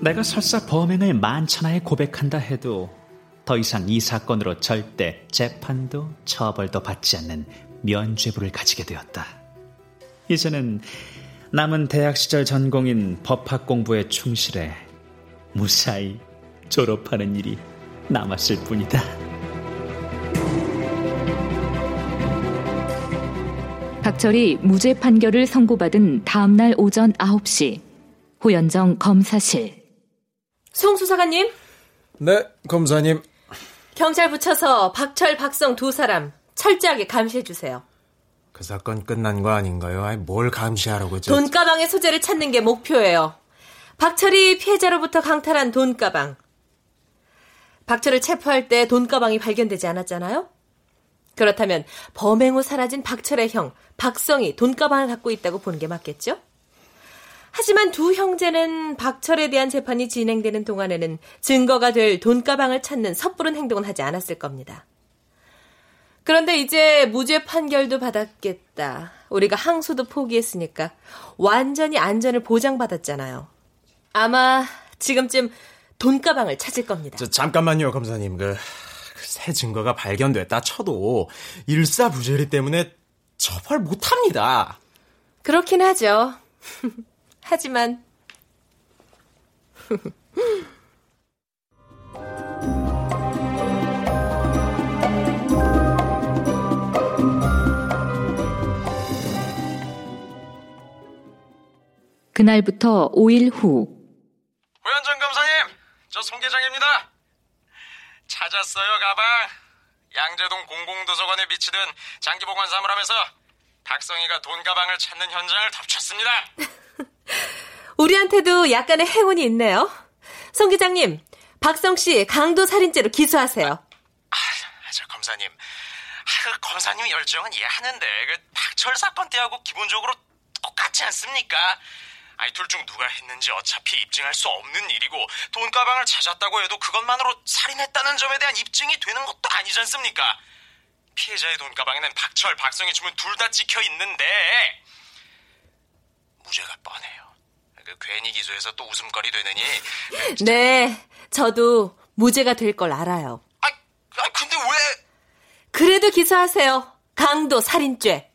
[0.00, 2.90] 내가 설사 범행을 만천하에 고백한다 해도
[3.44, 7.46] 더 이상 이 사건으로 절대 재판도 처벌도 받지 않는
[7.82, 9.24] 면죄부를 가지게 되었다.
[10.28, 10.80] 이제는
[11.52, 14.72] 남은 대학 시절 전공인 법학 공부에 충실해
[15.52, 16.18] 무사히
[16.68, 17.56] 졸업하는 일이
[18.08, 19.33] 남았을 뿐이다.
[24.14, 27.80] 박철이 무죄 판결을 선고받은 다음날 오전 9시
[28.44, 29.82] 호연정 검사실
[30.72, 31.50] 송 수사관님
[32.18, 33.20] 네, 검사님.
[33.96, 37.82] 경찰 붙여서 박철, 박성 두 사람 철저하게 감시해 주세요.
[38.52, 40.04] 그 사건 끝난 거 아닌가요?
[40.04, 41.34] 아니, 뭘 감시하라고 저...
[41.34, 43.34] 돈가방의 소재를 찾는 게 목표예요.
[43.98, 46.36] 박철이 피해자로부터 강탈한 돈가방.
[47.86, 50.53] 박철을 체포할 때 돈가방이 발견되지 않았잖아요?
[51.36, 56.38] 그렇다면 범행 후 사라진 박철의 형 박성이 돈가방을 갖고 있다고 보는 게 맞겠죠?
[57.50, 64.02] 하지만 두 형제는 박철에 대한 재판이 진행되는 동안에는 증거가 될 돈가방을 찾는 섣부른 행동은 하지
[64.02, 64.84] 않았을 겁니다.
[66.24, 69.12] 그런데 이제 무죄 판결도 받았겠다.
[69.28, 70.92] 우리가 항소도 포기했으니까
[71.36, 73.46] 완전히 안전을 보장받았잖아요.
[74.14, 74.64] 아마
[74.98, 75.50] 지금쯤
[75.98, 77.16] 돈가방을 찾을 겁니다.
[77.18, 78.36] 저, 잠깐만요, 검사님.
[78.36, 78.56] 그,
[79.44, 81.28] 새 증거가 발견됐다 쳐도
[81.66, 82.94] 일사부재리 때문에
[83.36, 84.78] 처벌 못합니다.
[85.42, 86.32] 그렇긴 하죠.
[87.42, 88.02] 하지만
[102.32, 103.86] 그날부터 5일 후
[104.84, 105.76] 호연정 검사님,
[106.10, 107.13] 저 송 계장입니다.
[108.34, 109.48] 찾았어요, 가방.
[110.16, 111.80] 양재동 공공도서관에 비치된
[112.20, 113.14] 장기보관 사물함에서
[113.84, 116.30] 박성희가 돈 가방을 찾는 현장을 덮쳤습니다.
[117.96, 119.90] 우리한테도 약간의 행운이 있네요.
[120.52, 121.24] 송 기장님,
[121.60, 123.68] 박성 씨 강도 살인죄로 기소하세요.
[123.68, 124.36] 아,
[124.92, 130.12] 저 검사님, 아, 그 검사님 열정은 이해하는데 그 박철 사건 때하고 기본적으로
[130.60, 131.78] 똑같지 않습니까?
[132.36, 137.42] 아이 둘 중 누가 했는지 어차피 입증할 수 없는 일이고 돈 가방을 찾았다고 해도 그것만으로
[137.44, 140.38] 살인했다는 점에 대한 입증이 되는 것도 아니지 않습니까?
[141.14, 144.24] 피해자의 돈 가방에는 박철, 박성희 주문 둘 다 찍혀 있는데
[146.44, 147.24] 무죄가 뻔해요.
[147.84, 149.62] 그 괜히 기소해서 또 웃음거리 되느니
[150.44, 153.40] 네, 저도 무죄가 될 걸 알아요.
[153.60, 153.68] 아,
[154.32, 155.04] 근데 왜?
[155.70, 156.92] 그래도 기소하세요.
[157.14, 158.30] 강도 살인죄.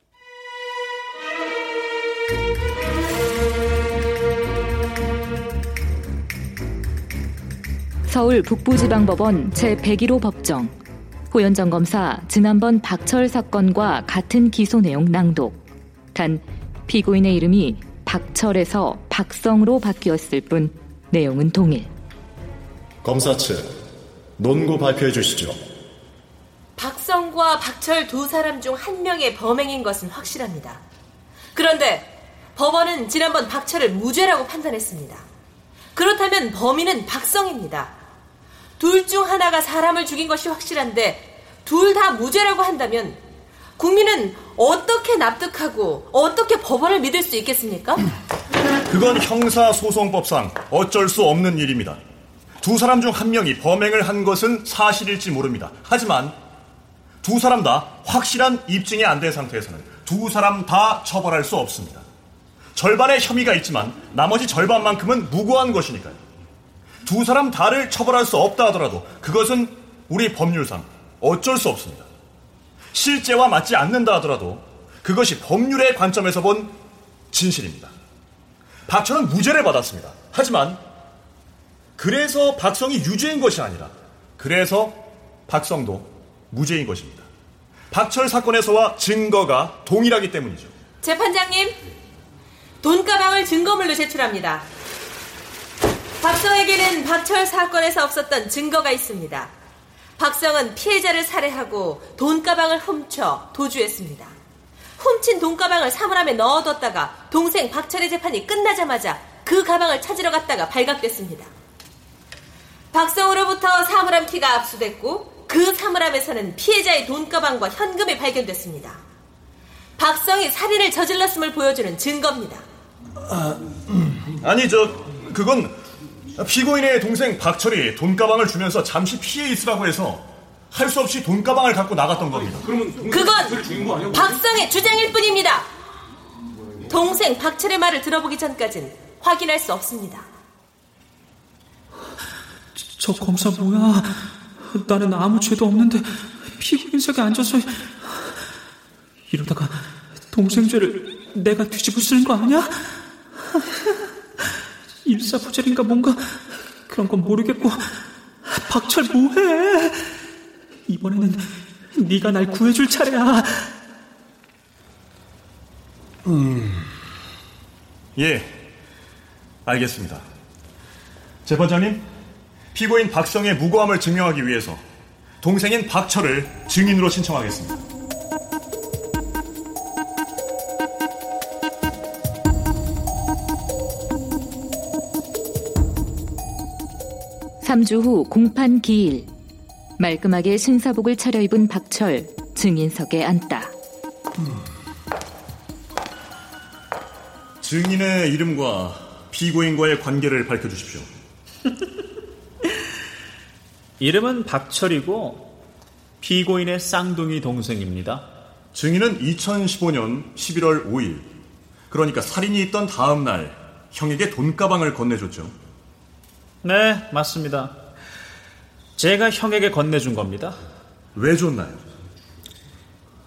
[8.10, 10.68] 서울 북부지방법원 제101호 법정
[11.34, 15.54] 호연정 검사 지난번 박철 사건과 같은 기소 내용 낭독
[16.14, 16.42] 단
[16.88, 20.72] 피고인의 이름이 박철에서 박성으로 바뀌었을 뿐
[21.12, 21.86] 내용은 동일
[23.04, 23.64] 검사 측
[24.38, 25.54] 논고 발표해 주시죠.
[26.78, 30.80] 박성과 박철 두 사람 중 한 명의 범행인 것은 확실합니다.
[31.54, 32.02] 그런데
[32.56, 35.16] 법원은 지난번 박철을 무죄라고 판단했습니다.
[35.94, 37.99] 그렇다면 범인은 박성입니다.
[38.80, 41.26] 둘 중 하나가 사람을 죽인 것이 확실한데
[41.66, 43.16] 둘 다 무죄라고 한다면
[43.78, 47.96] 국민은 어떻게 납득하고 어떻게 법원을 믿을 수 있겠습니까?
[48.92, 51.98] 그건 형사소송법상 어쩔 수 없는 일입니다.
[52.62, 55.72] 두 사람 중 한 명이 범행을 한 것은 사실일지 모릅니다.
[55.84, 56.34] 하지만
[57.22, 62.02] 두 사람 다 확실한 입증이 안 된 상태에서는 두 사람 다 처벌할 수 없습니다.
[62.76, 66.14] 절반의 혐의가 있지만 나머지 절반만큼은 무고한 것이니까요.
[67.10, 69.76] 두 사람 다를 처벌할 수 없다 하더라도 그것은
[70.10, 70.86] 우리 법률상
[71.20, 72.06] 어쩔 수 없습니다.
[72.94, 74.62] 실제와 맞지 않는다 하더라도
[75.02, 76.70] 그것이 법률의 관점에서 본
[77.32, 77.90] 진실입니다.
[78.86, 80.08] 박철은 무죄를 받았습니다.
[80.32, 80.78] 하지만
[81.96, 83.90] 그래서 박성이 유죄인 것이 아니라
[84.38, 84.94] 그래서
[85.48, 86.08] 박성도
[86.52, 87.24] 무죄인 것입니다.
[87.90, 90.68] 박철 사건에서와 증거가 동일하기 때문이죠.
[91.02, 91.70] 재판장님,
[92.84, 94.62] 돈가방을 증거물로 제출합니다.
[96.22, 99.48] 박성에게는 박철 사건에서 없었던 증거가 있습니다.
[100.18, 104.28] 박성은 피해자를 살해하고 돈가방을 훔쳐 도주했습니다.
[104.98, 111.46] 훔친 돈가방을 사물함에 넣어뒀다가 동생 박철의 재판이 끝나자마자 그 가방을 찾으러 갔다가 발각됐습니다.
[112.92, 118.92] 박성으로부터 사물함 키가 압수됐고 그 사물함에서는 피해자의 돈가방과 현금이 발견됐습니다.
[119.98, 122.58] 박성이 살인을 저질렀음을 보여주는 증거입니다.
[123.16, 123.58] 아,
[124.44, 124.90] 아니 저
[125.34, 125.74] 그건
[126.48, 130.28] 피고인의 동생 박철이 돈가방을 주면서 잠시 피해 있으라고 해서
[130.72, 132.60] 할 수 없이 돈가방을 갖고 나갔던 겁니다.
[133.12, 135.64] 그건 박성의 주장일 뿐입니다.
[136.90, 140.20] 동생 박철의 말을 들어보기 전까진 확인할 수 없습니다.
[143.00, 144.04] 저 검사 뭐야?
[144.88, 146.02] 나는 아무 죄도 없는데
[146.60, 147.58] 피고인석에 앉아서
[149.32, 149.68] 이러다가
[150.32, 152.68] 동생 죄를 내가 뒤집어 쓰는 거 아니야?
[155.12, 156.16] 일사부재인가 뭔가
[156.88, 157.70] 그런 건 모르겠고
[158.70, 159.92] 박철 뭐해?
[160.88, 161.38] 이번에는
[161.98, 163.44] 네가 날 구해줄 차례야.
[166.28, 166.72] 음,
[168.18, 168.44] 예,
[169.66, 170.20] 알겠습니다.
[171.46, 172.02] 재판장님,
[172.74, 174.78] 피고인 박성의 무고함을 증명하기 위해서
[175.42, 177.89] 동생인 박철을 증인으로 신청하겠습니다.
[187.70, 189.28] 삼주후 공판 기일
[190.00, 193.70] 말끔하게 신사복을 차려입은 박철 증인석에 앉다.
[197.62, 201.00] 증인의 이름과 피고인과의 관계를 밝혀주십시오.
[204.00, 205.62] 이름은 박철이고
[206.22, 208.28] 피고인의 쌍둥이 동생입니다.
[208.74, 211.20] 증인은 2015년 11월 5일,
[211.92, 213.56] 그러니까 살인이 있던 다음 날
[213.92, 215.69] 형에게 돈가방을 건네줬죠.
[216.62, 217.72] 네, 맞습니다.
[218.98, 220.54] 제가 형에게 건네준 겁니다.
[221.16, 221.70] 왜 줬나요?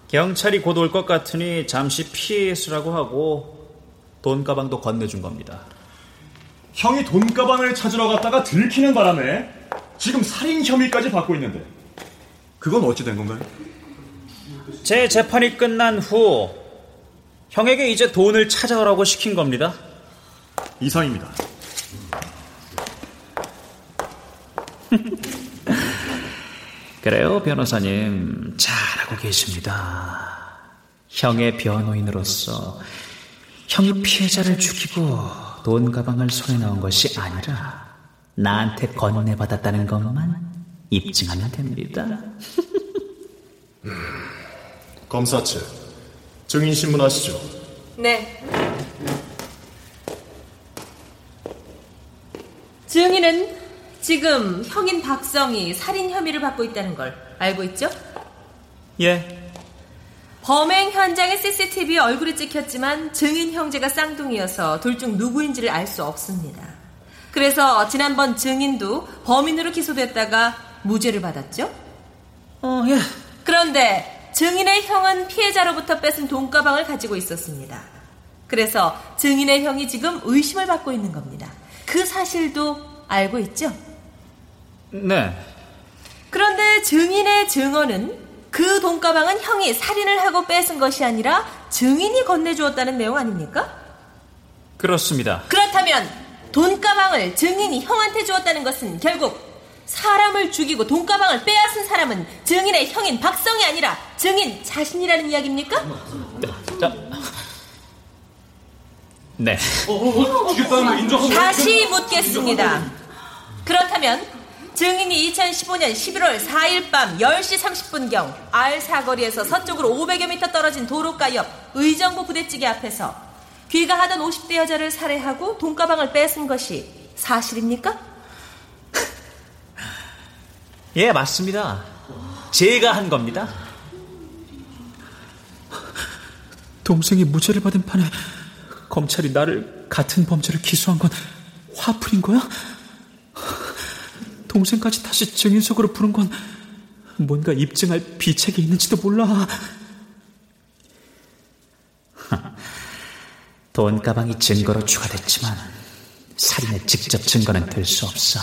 [0.07, 3.71] 경찰이 곧 올 것 같으니 잠시 피해 있으라고 하고
[4.21, 5.61] 돈 가방도 건네준 겁니다.
[6.73, 9.49] 형이 돈 가방을 찾으러 갔다가 들키는 바람에
[9.97, 11.63] 지금 살인 혐의까지 받고 있는데
[12.59, 13.39] 그건 어찌 된 건가요?
[14.83, 16.49] 제 재판이 끝난 후
[17.49, 19.73] 형에게 이제 돈을 찾아오라고 시킨 겁니다.
[20.79, 21.31] 이상입니다.
[27.01, 28.55] 그래요, 변호사님.
[28.57, 30.39] 잘하고 계십니다.
[31.09, 32.79] 형의 변호인으로서
[33.67, 35.19] 형이 피해자를 죽이고
[35.63, 37.93] 돈 가방을 손에 넣은 것이 아니라
[38.35, 40.53] 나한테 건네받았다는 것만
[40.89, 42.07] 입증하면 됩니다.
[45.09, 45.61] 검사 측
[46.47, 47.39] 증인 신문하시죠.
[47.97, 48.43] 네.
[52.87, 53.62] 증인은
[54.03, 57.89] 지금 형인 박성이 살인 혐의를 받고 있다는 걸 알고 있죠?
[58.99, 59.49] 예.
[60.41, 66.61] 범행 현장에 CCTV에 얼굴이 찍혔지만 증인 형제가 쌍둥이여서 둘 중 누구인지를 알 수 없습니다.
[67.31, 71.73] 그래서 지난번 증인도 범인으로 기소됐다가 무죄를 받았죠?
[72.61, 72.97] 어, 예.
[73.45, 77.81] 그런데 증인의 형은 피해자로부터 뺏은 돈가방을 가지고 있었습니다.
[78.47, 81.49] 그래서 증인의 형이 지금 의심을 받고 있는 겁니다.
[81.85, 83.71] 그 사실도 알고 있죠?
[84.93, 85.35] 네.
[86.29, 88.19] 그런데 증인의 증언은
[88.51, 93.75] 그 돈가방은 형이 살인을 하고 뺏은 것이 아니라 증인이 건네주었다는 내용 아닙니까?
[94.77, 95.43] 그렇습니다.
[95.47, 96.07] 그렇다면
[96.51, 99.39] 돈가방을 증인이 형한테 주었다는 것은 결국
[99.87, 105.83] 사람을 죽이고 돈가방을 빼앗은 사람은 증인의 형인 박성이 아니라 증인 자신이라는 이야기입니까?
[106.79, 106.93] 자.
[109.37, 109.57] 네.
[111.33, 112.91] 다시 묻겠습니다.
[113.65, 114.42] 그렇다면
[114.75, 121.45] 증인이 2015년 11월 4일 밤 10시 30분경 알 사거리에서 서쪽으로 500여 미터 떨어진 도로가 옆
[121.75, 123.15] 의정부 부대찌개 앞에서
[123.69, 127.99] 귀가하던 50대 여자를 살해하고 돈가방을 뺏은 것이 사실입니까?
[130.95, 131.83] 예, 맞습니다.
[132.51, 133.47] 제가 한 겁니다.
[136.83, 138.03] 동생이 무죄를 받은 판에
[138.89, 141.09] 검찰이 나를 같은 범죄를 기소한 건
[141.75, 142.41] 화풀인 거야?
[144.53, 146.29] 동생까지 다시 증인석으로 부른 건
[147.17, 149.47] 뭔가 입증할 비책이 있는지도 몰라.
[153.73, 155.57] 돈 가방이 증거로 추가됐지만
[156.37, 158.39] 살인의 직접 증거는 될 수 없어.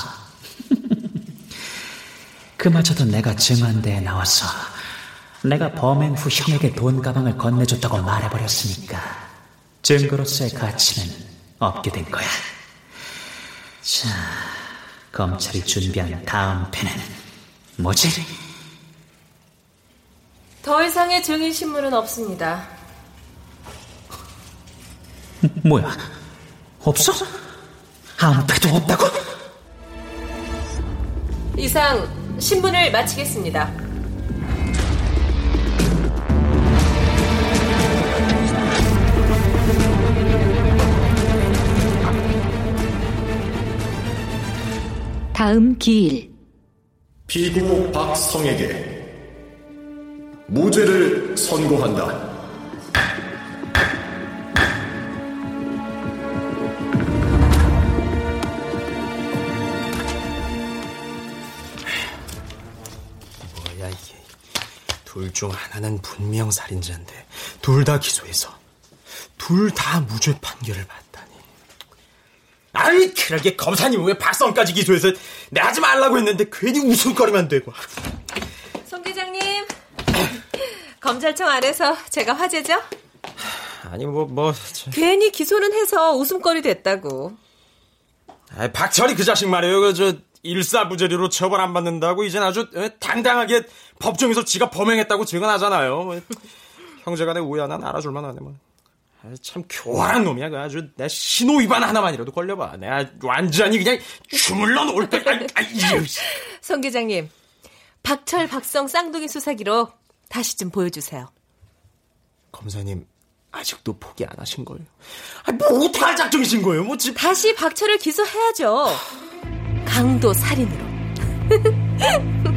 [2.59, 4.47] 그마저도 내가 증언대에 나와서
[5.43, 9.01] 내가 범행 후 형에게 돈 가방을 건네줬다고 말해버렸으니까
[9.83, 11.09] 증거로서의 가치는
[11.61, 12.27] 없게 된 거야.
[13.83, 14.09] 자,
[15.13, 16.93] 검찰이 준비한 다음 패는
[17.79, 18.09] 뭐지?
[20.63, 22.69] 더 이상의 증인 신문은 없습니다.
[25.65, 25.97] 뭐야?
[26.83, 27.13] 없어?
[28.21, 29.07] 아무 패도 없다고?
[31.57, 33.90] 이상 신문을 마치겠습니다.
[45.41, 46.31] 다음 기일
[47.27, 49.01] 피고 박성에게
[50.49, 52.05] 무죄를 선고한다.
[63.55, 64.15] 뭐야 이게
[65.05, 67.27] 둘 중 하나는 분명 살인자인데
[67.63, 68.51] 둘 다 기소해서
[69.39, 71.10] 둘 다 무죄 판결을 받다니
[72.81, 75.13] 아이 그러게 검사님 왜 박성까지 기소해서
[75.51, 77.73] 내 하지 말라고 했는데 괜히 웃음거리만 되고
[78.87, 79.67] 송 기장님,
[81.01, 82.81] 검찰청 안에서 제가 화제죠?
[83.91, 84.55] 아니 뭐뭐
[84.93, 87.33] 괜히 기소는 해서 웃음거리 됐다고.
[88.57, 89.81] 아, 박철이 그 자식 말이에요.
[89.81, 93.63] 그저 일사부재료로 처벌 안 받는다고 이젠 아주 에, 당당하게
[93.99, 96.21] 법정에서 지가 범행했다고 증언하잖아요.
[97.05, 98.55] 형제간의 오해 하나는 알아줄 만 하네 뭐.
[99.23, 100.49] 아, 참 교활한 놈이야.
[100.49, 102.77] 그 아주 내 신호 위반 하나만이라도 걸려봐.
[102.79, 103.99] 내가 완전히 그냥
[104.29, 105.09] 주물러 놓을
[105.55, 106.03] 아이, 이게.
[106.63, 107.29] 송 기장님,
[108.03, 109.99] 박철, 박성 쌍둥이 수사기록
[110.29, 111.31] 다시 좀 보여주세요.
[112.53, 113.07] 검사님
[113.53, 114.85] 아직도 포기 안 하신 거예요?
[115.45, 116.85] 아, 뭐 어떻게 할 작정이신 거예요?
[116.85, 118.87] 뭐 지금 다시 박철을 기소해야죠.
[119.85, 120.91] 강도 살인으로.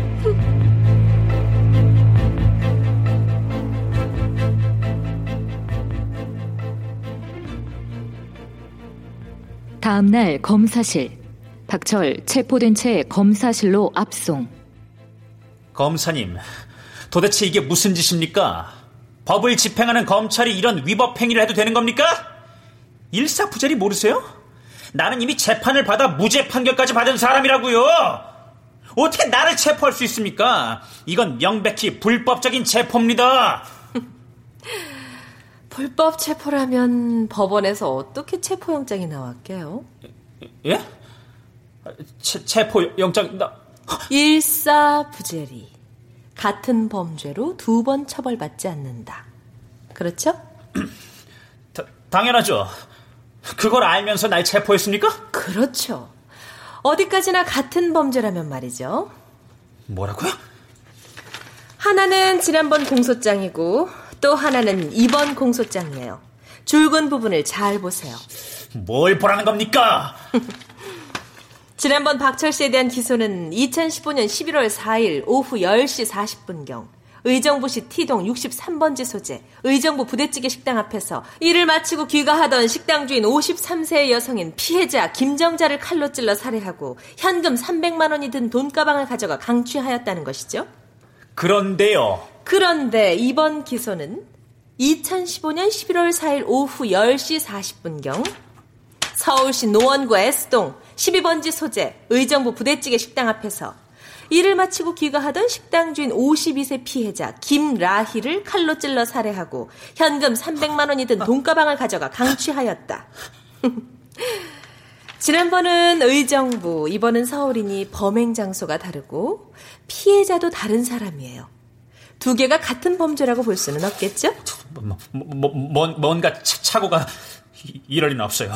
[9.84, 11.11] 다음 날 검사실
[11.67, 14.47] 박철 체포된 채 검사실로 압송.
[15.73, 16.38] 검사님,
[17.09, 18.71] 도대체 이게 무슨 짓입니까?
[19.25, 22.05] 법을 집행하는 검찰이 이런 위법 행위를 해도 되는 겁니까?
[23.11, 24.23] 일사부재리 모르세요?
[24.93, 27.86] 나는 이미 재판을 받아 무죄 판결까지 받은 사람이라고요.
[28.95, 30.81] 어떻게 나를 체포할 수 있습니까?
[31.05, 33.65] 이건 명백히 불법적인 체포입니다.
[35.74, 39.84] 불법 체포라면 법원에서 어떻게 체포영장이 나왔게요?
[40.65, 40.80] 예?
[42.21, 43.51] 체, 체포 영장 나
[44.09, 45.74] 일사부재리.
[46.36, 49.26] 같은 범죄로 두 번 처벌받지 않는다.
[49.93, 50.34] 그렇죠?
[51.74, 52.67] 다, 당연하죠.
[53.57, 55.32] 그걸 알면서 날 체포했습니까?
[55.32, 56.09] 그렇죠.
[56.84, 59.11] 어디까지나 같은 범죄라면 말이죠.
[59.88, 60.32] 뭐라고요?
[61.78, 63.89] 하나는 지난번 공소장이고
[64.24, 66.21] 또 하나는 이번 공소장이에요.
[66.63, 68.15] 줄근 부분을 잘 보세요.
[68.74, 70.15] 뭘 보라는 겁니까?
[71.76, 76.88] 지난번 박철 씨에 대한 기소는 2015년 11월 4일 오후 10시 40분경
[77.26, 84.53] 의정부시 T동 63번지 소재 의정부 부대찌개 식당 앞에서 일을 마치고 귀가하던 식당 주인 53세의 여성인
[84.55, 90.65] 피해자 김정자를 칼로 찔러 살해하고 현금 300만 원이 든 돈가방을 가져가 강취하였다는 것이죠.
[91.36, 92.32] 그런데요.
[92.43, 94.25] 그런데 이번 기소는
[94.79, 98.23] 2015년 11월 4일 오후 10시 40분경
[99.15, 103.75] 서울시 노원구 S동 12번지 소재 의정부 부대찌개 식당 앞에서
[104.29, 111.19] 일을 마치고 귀가하던 식당 주인 52세 피해자 김라희를 칼로 찔러 살해하고 현금 300만 원이 든
[111.19, 113.05] 돈가방을 가져가 강취하였다.
[115.19, 119.53] 지난번은 의정부, 이번은 서울이니 범행 장소가 다르고
[119.87, 121.47] 피해자도 다른 사람이에요.
[122.24, 124.34] 두 개가 같은 범죄라고 볼 수는 없겠죠?
[124.69, 127.05] 뭐, 뭐, 뭐, 뭔가 착오가
[127.89, 128.49] 이럴 리는 없어요.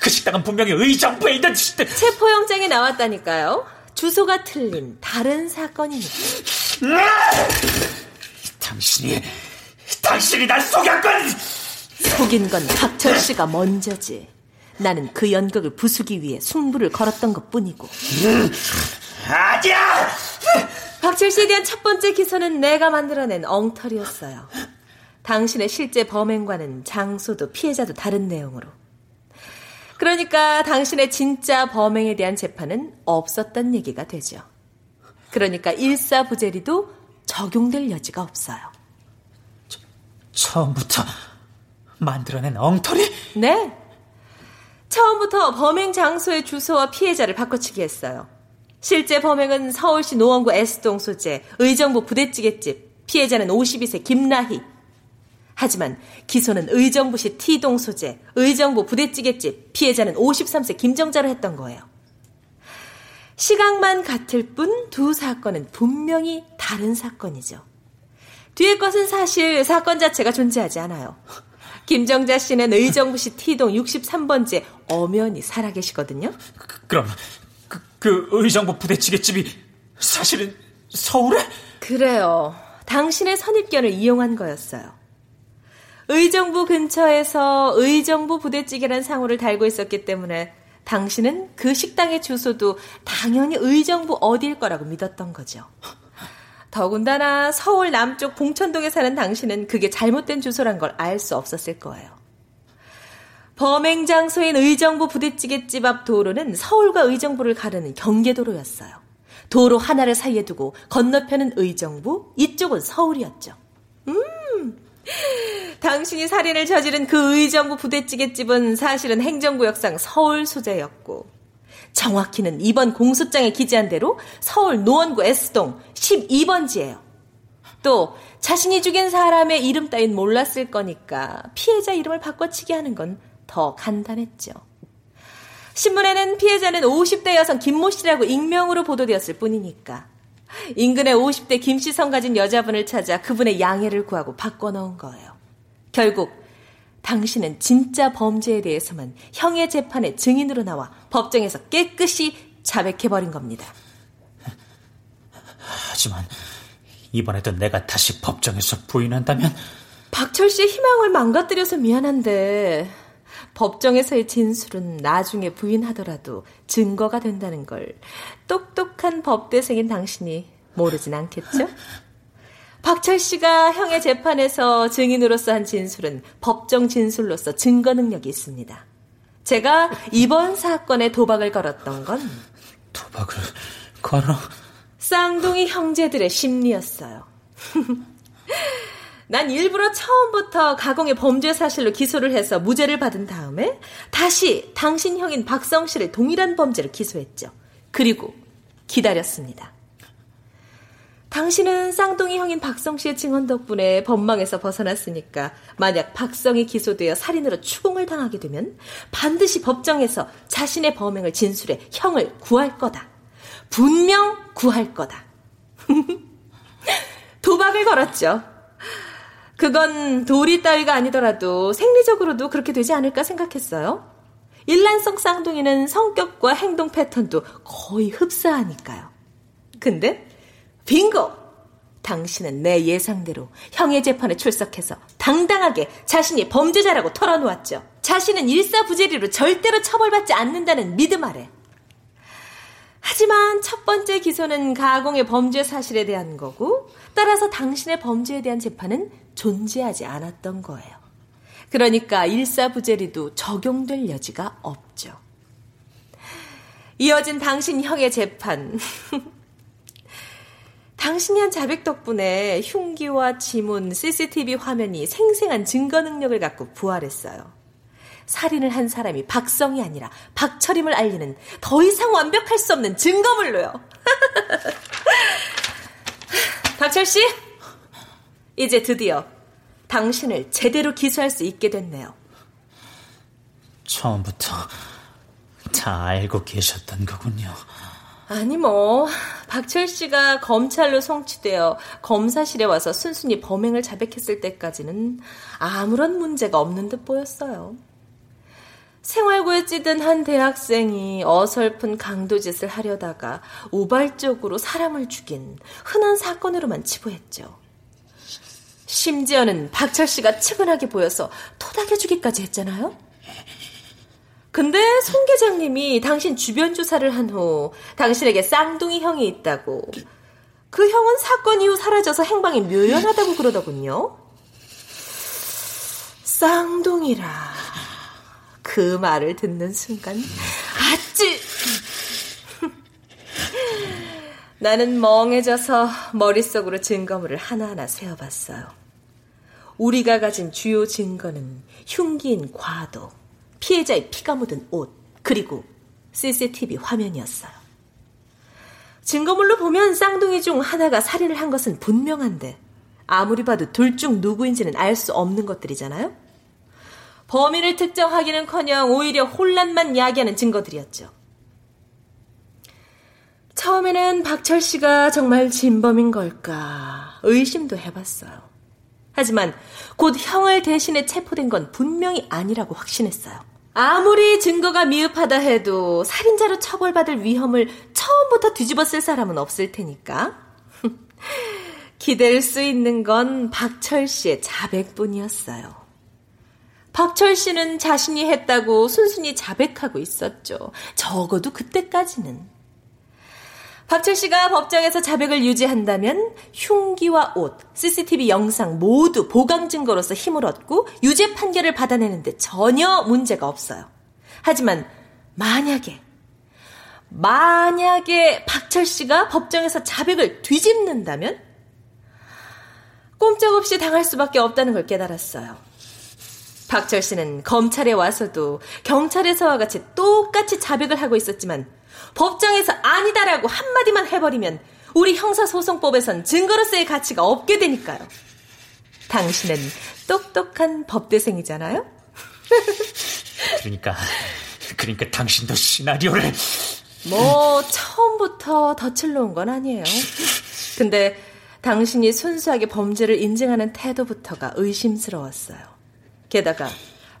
[0.00, 3.66] 그 식당은 분명히 의정부에 있는 체포영장이 나왔다니까요.
[3.94, 6.14] 주소가 틀린 다른 사건이니까.
[8.60, 9.20] 당신이
[10.00, 11.28] 당신이 날 속였건
[12.18, 14.28] 속인 건 박철 씨가 먼저지.
[14.76, 17.88] 나는 그 연극을 부수기 위해 승부를 걸었던 것 뿐이고.
[19.26, 20.08] 아니야!
[21.00, 24.48] 박철 씨에 대한 첫 번째 기소는 내가 만들어낸 엉터리였어요.
[25.22, 28.68] 당신의 실제 범행과는 장소도 피해자도 다른 내용으로.
[29.98, 34.42] 그러니까 당신의 진짜 범행에 대한 재판은 없었던 얘기가 되죠.
[35.30, 36.94] 그러니까 일사부재리도
[37.26, 38.58] 적용될 여지가 없어요.
[40.32, 41.02] 처음부터
[41.98, 43.12] 만들어낸 엉터리?
[43.36, 43.76] 네.
[44.88, 48.26] 처음부터 범행 장소의 주소와 피해자를 바꿔치기 했어요.
[48.80, 54.60] 실제 범행은 서울시 노원구 S동 소재 의정부 부대찌개집 피해자는 52세 김라희
[55.54, 55.98] 하지만
[56.28, 61.82] 기소는 의정부시 T동 소재 의정부 부대찌개집 피해자는 53세 김정자로 했던 거예요.
[63.34, 67.64] 시각만 같을 뿐 두 사건은 분명히 다른 사건이죠.
[68.54, 71.16] 뒤에 것은 사실 사건 자체가 존재하지 않아요.
[71.86, 76.32] 김정자 씨는 의정부시 T동 63번지에 엄연히 살아계시거든요.
[76.86, 77.06] 그럼
[77.98, 79.44] 그, 그 의정부 부대찌개 집이
[79.98, 80.54] 사실은
[80.88, 81.38] 서울에?
[81.80, 82.54] 그래요.
[82.86, 84.96] 당신의 선입견을 이용한 거였어요.
[86.08, 94.58] 의정부 근처에서 의정부 부대찌개란 상호를 달고 있었기 때문에 당신은 그 식당의 주소도 당연히 의정부 어디일
[94.58, 95.64] 거라고 믿었던 거죠.
[96.70, 102.17] 더군다나 서울 남쪽 봉천동에 사는 당신은 그게 잘못된 주소란 걸 알 수 없었을 거예요.
[103.58, 108.90] 범행 장소인 의정부 부대찌개집 앞 도로는 서울과 의정부를 가르는 경계도로였어요.
[109.50, 113.54] 도로 하나를 사이에 두고 건너편은 의정부, 이쪽은 서울이었죠.
[114.06, 114.78] 음,
[115.80, 121.26] 당신이 살인을 저지른 그 의정부 부대찌개집은 사실은 행정구역상 서울 소재였고
[121.94, 127.00] 정확히는 이번 공소장에 기재한 대로 서울 노원구 S동 12번지예요.
[127.82, 134.52] 또 자신이 죽인 사람의 이름 따윈 몰랐을 거니까 피해자 이름을 바꿔치기 하는 건 더 간단했죠.
[135.74, 140.06] 신문에는 피해자는 50대 여성 김모 씨라고 익명으로 보도되었을 뿐이니까
[140.76, 145.32] 인근의 50대 김씨 성 가진 여자분을 찾아 그분의 양해를 구하고 바꿔놓은 거예요.
[145.90, 146.30] 결국
[147.02, 153.66] 당신은 진짜 범죄에 대해서만 형의 재판에 증인으로 나와 법정에서 깨끗이 자백해버린 겁니다.
[155.58, 156.24] 하지만
[157.12, 159.54] 이번에도 내가 다시 법정에서 부인한다면
[160.10, 163.07] 박철 씨의 희망을 망가뜨려서 미안한데
[163.58, 167.98] 법정에서의 진술은 나중에 부인하더라도 증거가 된다는 걸
[168.46, 171.68] 똑똑한 법대생인 당신이 모르진 않겠죠?
[172.82, 178.86] 박철 씨가 형의 재판에서 증인으로서 한 진술은 법정 진술로서 증거 능력이 있습니다.
[179.42, 182.30] 제가 이번 사건에 도박을 걸었던 건
[182.92, 183.34] 도박을
[184.02, 184.36] 걸어?
[184.98, 187.24] 쌍둥이 형제들의 심리였어요.
[189.30, 193.78] 난 일부러 처음부터 가공의 범죄 사실로 기소를 해서 무죄를 받은 다음에
[194.10, 197.52] 다시 당신 형인 박성 씨를 동일한 범죄로 기소했죠.
[197.90, 198.34] 그리고
[198.86, 199.74] 기다렸습니다.
[201.28, 208.40] 당신은 쌍둥이 형인 박성 씨의 증언 덕분에 법망에서 벗어났으니까 만약 박성이 기소되어 살인으로 추궁을 당하게
[208.40, 208.78] 되면
[209.10, 213.08] 반드시 법정에서 자신의 범행을 진술해 형을 구할 거다.
[213.68, 215.24] 분명 구할 거다.
[217.42, 218.57] 도박을 걸었죠.
[219.58, 224.08] 그건 도리 따위가 아니더라도 생리적으로도 그렇게 되지 않을까 생각했어요.
[224.66, 229.10] 일란성 쌍둥이는 성격과 행동 패턴도 거의 흡사하니까요.
[229.80, 230.26] 근데
[230.86, 231.32] 빙고!
[232.02, 237.82] 당신은 내 예상대로 형의 재판에 출석해서 당당하게 자신이 범죄자라고 털어놓았죠.
[238.00, 241.50] 자신은 일사부재리로 절대로 처벌받지 않는다는 믿음 아래.
[243.00, 250.04] 하지만 첫 번째 기소는 가공의 범죄 사실에 대한 거고, 따라서 당신의 범죄에 대한 재판은 존재하지
[250.04, 250.98] 않았던 거예요.
[251.70, 255.16] 그러니까 일사부재리도 적용될 여지가 없죠.
[256.98, 258.78] 이어진 당신 형의 재판.
[260.96, 267.52] 당신이 한 자백 덕분에 흉기와 지문, CCTV 화면이 생생한 증거 능력을 갖고 부활했어요.
[268.26, 273.72] 살인을 한 사람이 박성이 아니라 박철임을 알리는 더 이상 완벽할 수 없는 증거물로요.
[276.78, 277.18] 박철 씨,
[278.54, 279.26] 이제 드디어
[279.88, 282.14] 당신을 제대로 기소할 수 있게 됐네요.
[283.82, 284.54] 처음부터
[285.74, 287.52] 다 알고 계셨던 거군요.
[288.28, 289.08] 아니 뭐
[289.48, 295.18] 박철 씨가 검찰로 송치되어 검사실에 와서 순순히 범행을 자백했을 때까지는
[295.58, 297.74] 아무런 문제가 없는 듯 보였어요.
[299.02, 307.56] 생활고에 찌든 한 대학생이 어설픈 강도짓을 하려다가 우발적으로 사람을 죽인 흔한 사건으로만 치부했죠.
[308.86, 312.96] 심지어는 박철 씨가 측은하게 보여서 토닥여주기까지 했잖아요.
[314.50, 319.82] 근데 송 계장님이 당신 주변 조사를 한 후 당신에게 쌍둥이 형이 있다고
[320.70, 324.18] 그 형은 사건 이후 사라져서 행방이 묘연하다고 그러더군요.
[326.24, 327.57] 쌍둥이라
[328.68, 331.40] 그 말을 듣는 순간 아찌
[334.58, 338.66] 나는 멍해져서 머릿속으로 증거물을 하나하나 세어봤어요.
[339.78, 343.10] 우리가 가진 주요 증거는 흉기인 과도,
[343.58, 344.92] 피해자의 피가 묻은 옷,
[345.22, 345.64] 그리고
[346.12, 347.50] CCTV 화면이었어요.
[349.02, 352.58] 증거물로 보면 쌍둥이 중 하나가 살인을 한 것은 분명한데
[353.06, 356.27] 아무리 봐도 둘 중 누구인지는 알 수 없는 것들이잖아요.
[357.28, 361.10] 범인을 특정하기는커녕 오히려 혼란만 야기하는 증거들이었죠.
[363.54, 368.48] 처음에는 박철 씨가 정말 진범인 걸까 의심도 해봤어요.
[369.12, 369.52] 하지만
[369.96, 373.40] 곧 형을 대신해 체포된 건 분명히 아니라고 확신했어요.
[373.74, 380.38] 아무리 증거가 미흡하다 해도 살인자로 처벌받을 위험을 처음부터 뒤집었을 사람은 없을 테니까.
[381.98, 385.77] 기댈 수 있는 건 박철 씨의 자백뿐이었어요.
[386.98, 390.72] 박철 씨는 자신이 했다고 순순히 자백하고 있었죠.
[390.96, 392.44] 적어도 그때까지는.
[393.86, 401.34] 박철 씨가 법정에서 자백을 유지한다면 흉기와 옷, CCTV 영상 모두 보강 증거로서 힘을 얻고 유죄
[401.34, 403.88] 판결을 받아내는데 전혀 문제가 없어요.
[404.42, 404.84] 하지만
[405.36, 406.00] 만약에
[407.10, 411.38] 만약에 박철 씨가 법정에서 자백을 뒤집는다면
[413.18, 415.67] 꼼짝없이 당할 수밖에 없다는 걸 깨달았어요.
[416.68, 421.66] 박철 씨는 검찰에 와서도 경찰에서와 같이 똑같이 자백을 하고 있었지만
[422.14, 424.60] 법정에서 아니다라고 한마디만 해버리면
[424.94, 427.98] 우리 형사소송법에선 증거로서의 가치가 없게 되니까요.
[429.08, 429.56] 당신은
[430.06, 431.86] 똑똑한 법대생이잖아요?
[433.62, 433.96] 그러니까,
[434.76, 436.32] 그러니까 당신도 시나리오를.
[437.08, 439.84] 뭐, 처음부터 덫을 놓은 건 아니에요.
[440.76, 441.16] 근데
[441.62, 445.77] 당신이 순수하게 범죄를 인증하는 태도부터가 의심스러웠어요.
[446.28, 446.68] 게다가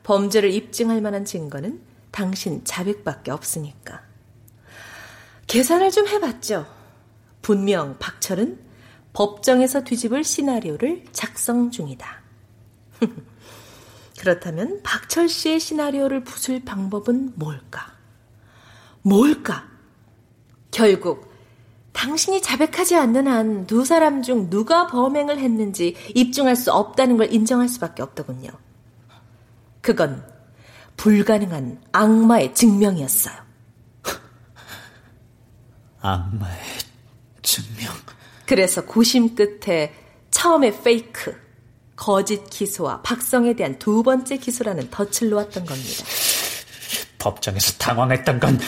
[0.02, 1.80] 범죄를 입증할 만한 증거는
[2.10, 4.02] 당신 자백밖에 없으니까.
[5.46, 6.66] 계산을 좀 해봤죠.
[7.42, 8.58] 분명 박철은
[9.12, 12.22] 법정에서 뒤집을 시나리오를 작성 중이다.
[14.18, 17.92] 그렇다면 박철 씨의 시나리오를 부술 방법은 뭘까?
[19.02, 19.68] 뭘까?
[20.70, 21.32] 결국
[21.92, 27.68] 당신이 자백하지 않는 한 두 사람 중 누가 범행을 했는지 입증할 수 없다는 걸 인정할
[27.68, 28.50] 수밖에 없더군요.
[29.88, 30.22] 그건
[30.98, 33.34] 불가능한 악마의 증명이었어요.
[36.02, 36.58] 악마의
[37.40, 37.94] 증명.
[38.44, 39.94] 그래서 고심 끝에
[40.30, 41.34] 처음에 페이크,
[41.96, 46.04] 거짓 기소와 박성에 대한 두 번째 기소라는 덫을 놓았던 겁니다.
[47.18, 48.60] 법정에서 당황했던 건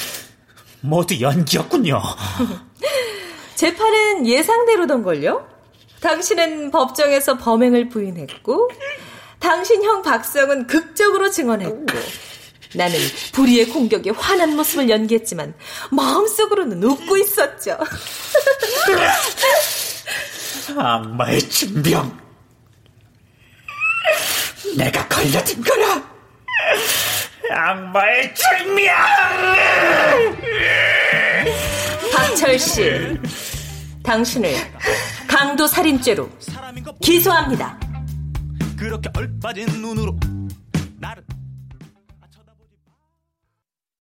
[0.80, 2.00] 모두 연기였군요.
[3.56, 5.46] 재판은 예상대로던걸요?
[6.00, 8.70] 당신은 법정에서 범행을 부인했고,
[9.40, 11.86] 당신 형 박성은 극적으로 증언했고,
[12.74, 12.98] 나는
[13.32, 15.54] 불의의 공격에 화난 모습을 연기했지만
[15.90, 17.78] 마음속으로는 웃고 있었죠.
[20.76, 22.16] 악마의 증명.
[24.76, 26.02] 내가 걸려든 거라.
[27.50, 28.94] 악마의 증명.
[32.14, 33.18] 박철 씨,
[34.04, 34.54] 당신을
[35.26, 36.30] 강도 살인죄로
[37.02, 37.80] 기소합니다.
[38.80, 40.18] 그렇게 얼빠진 눈으로
[41.00, 41.22] 나를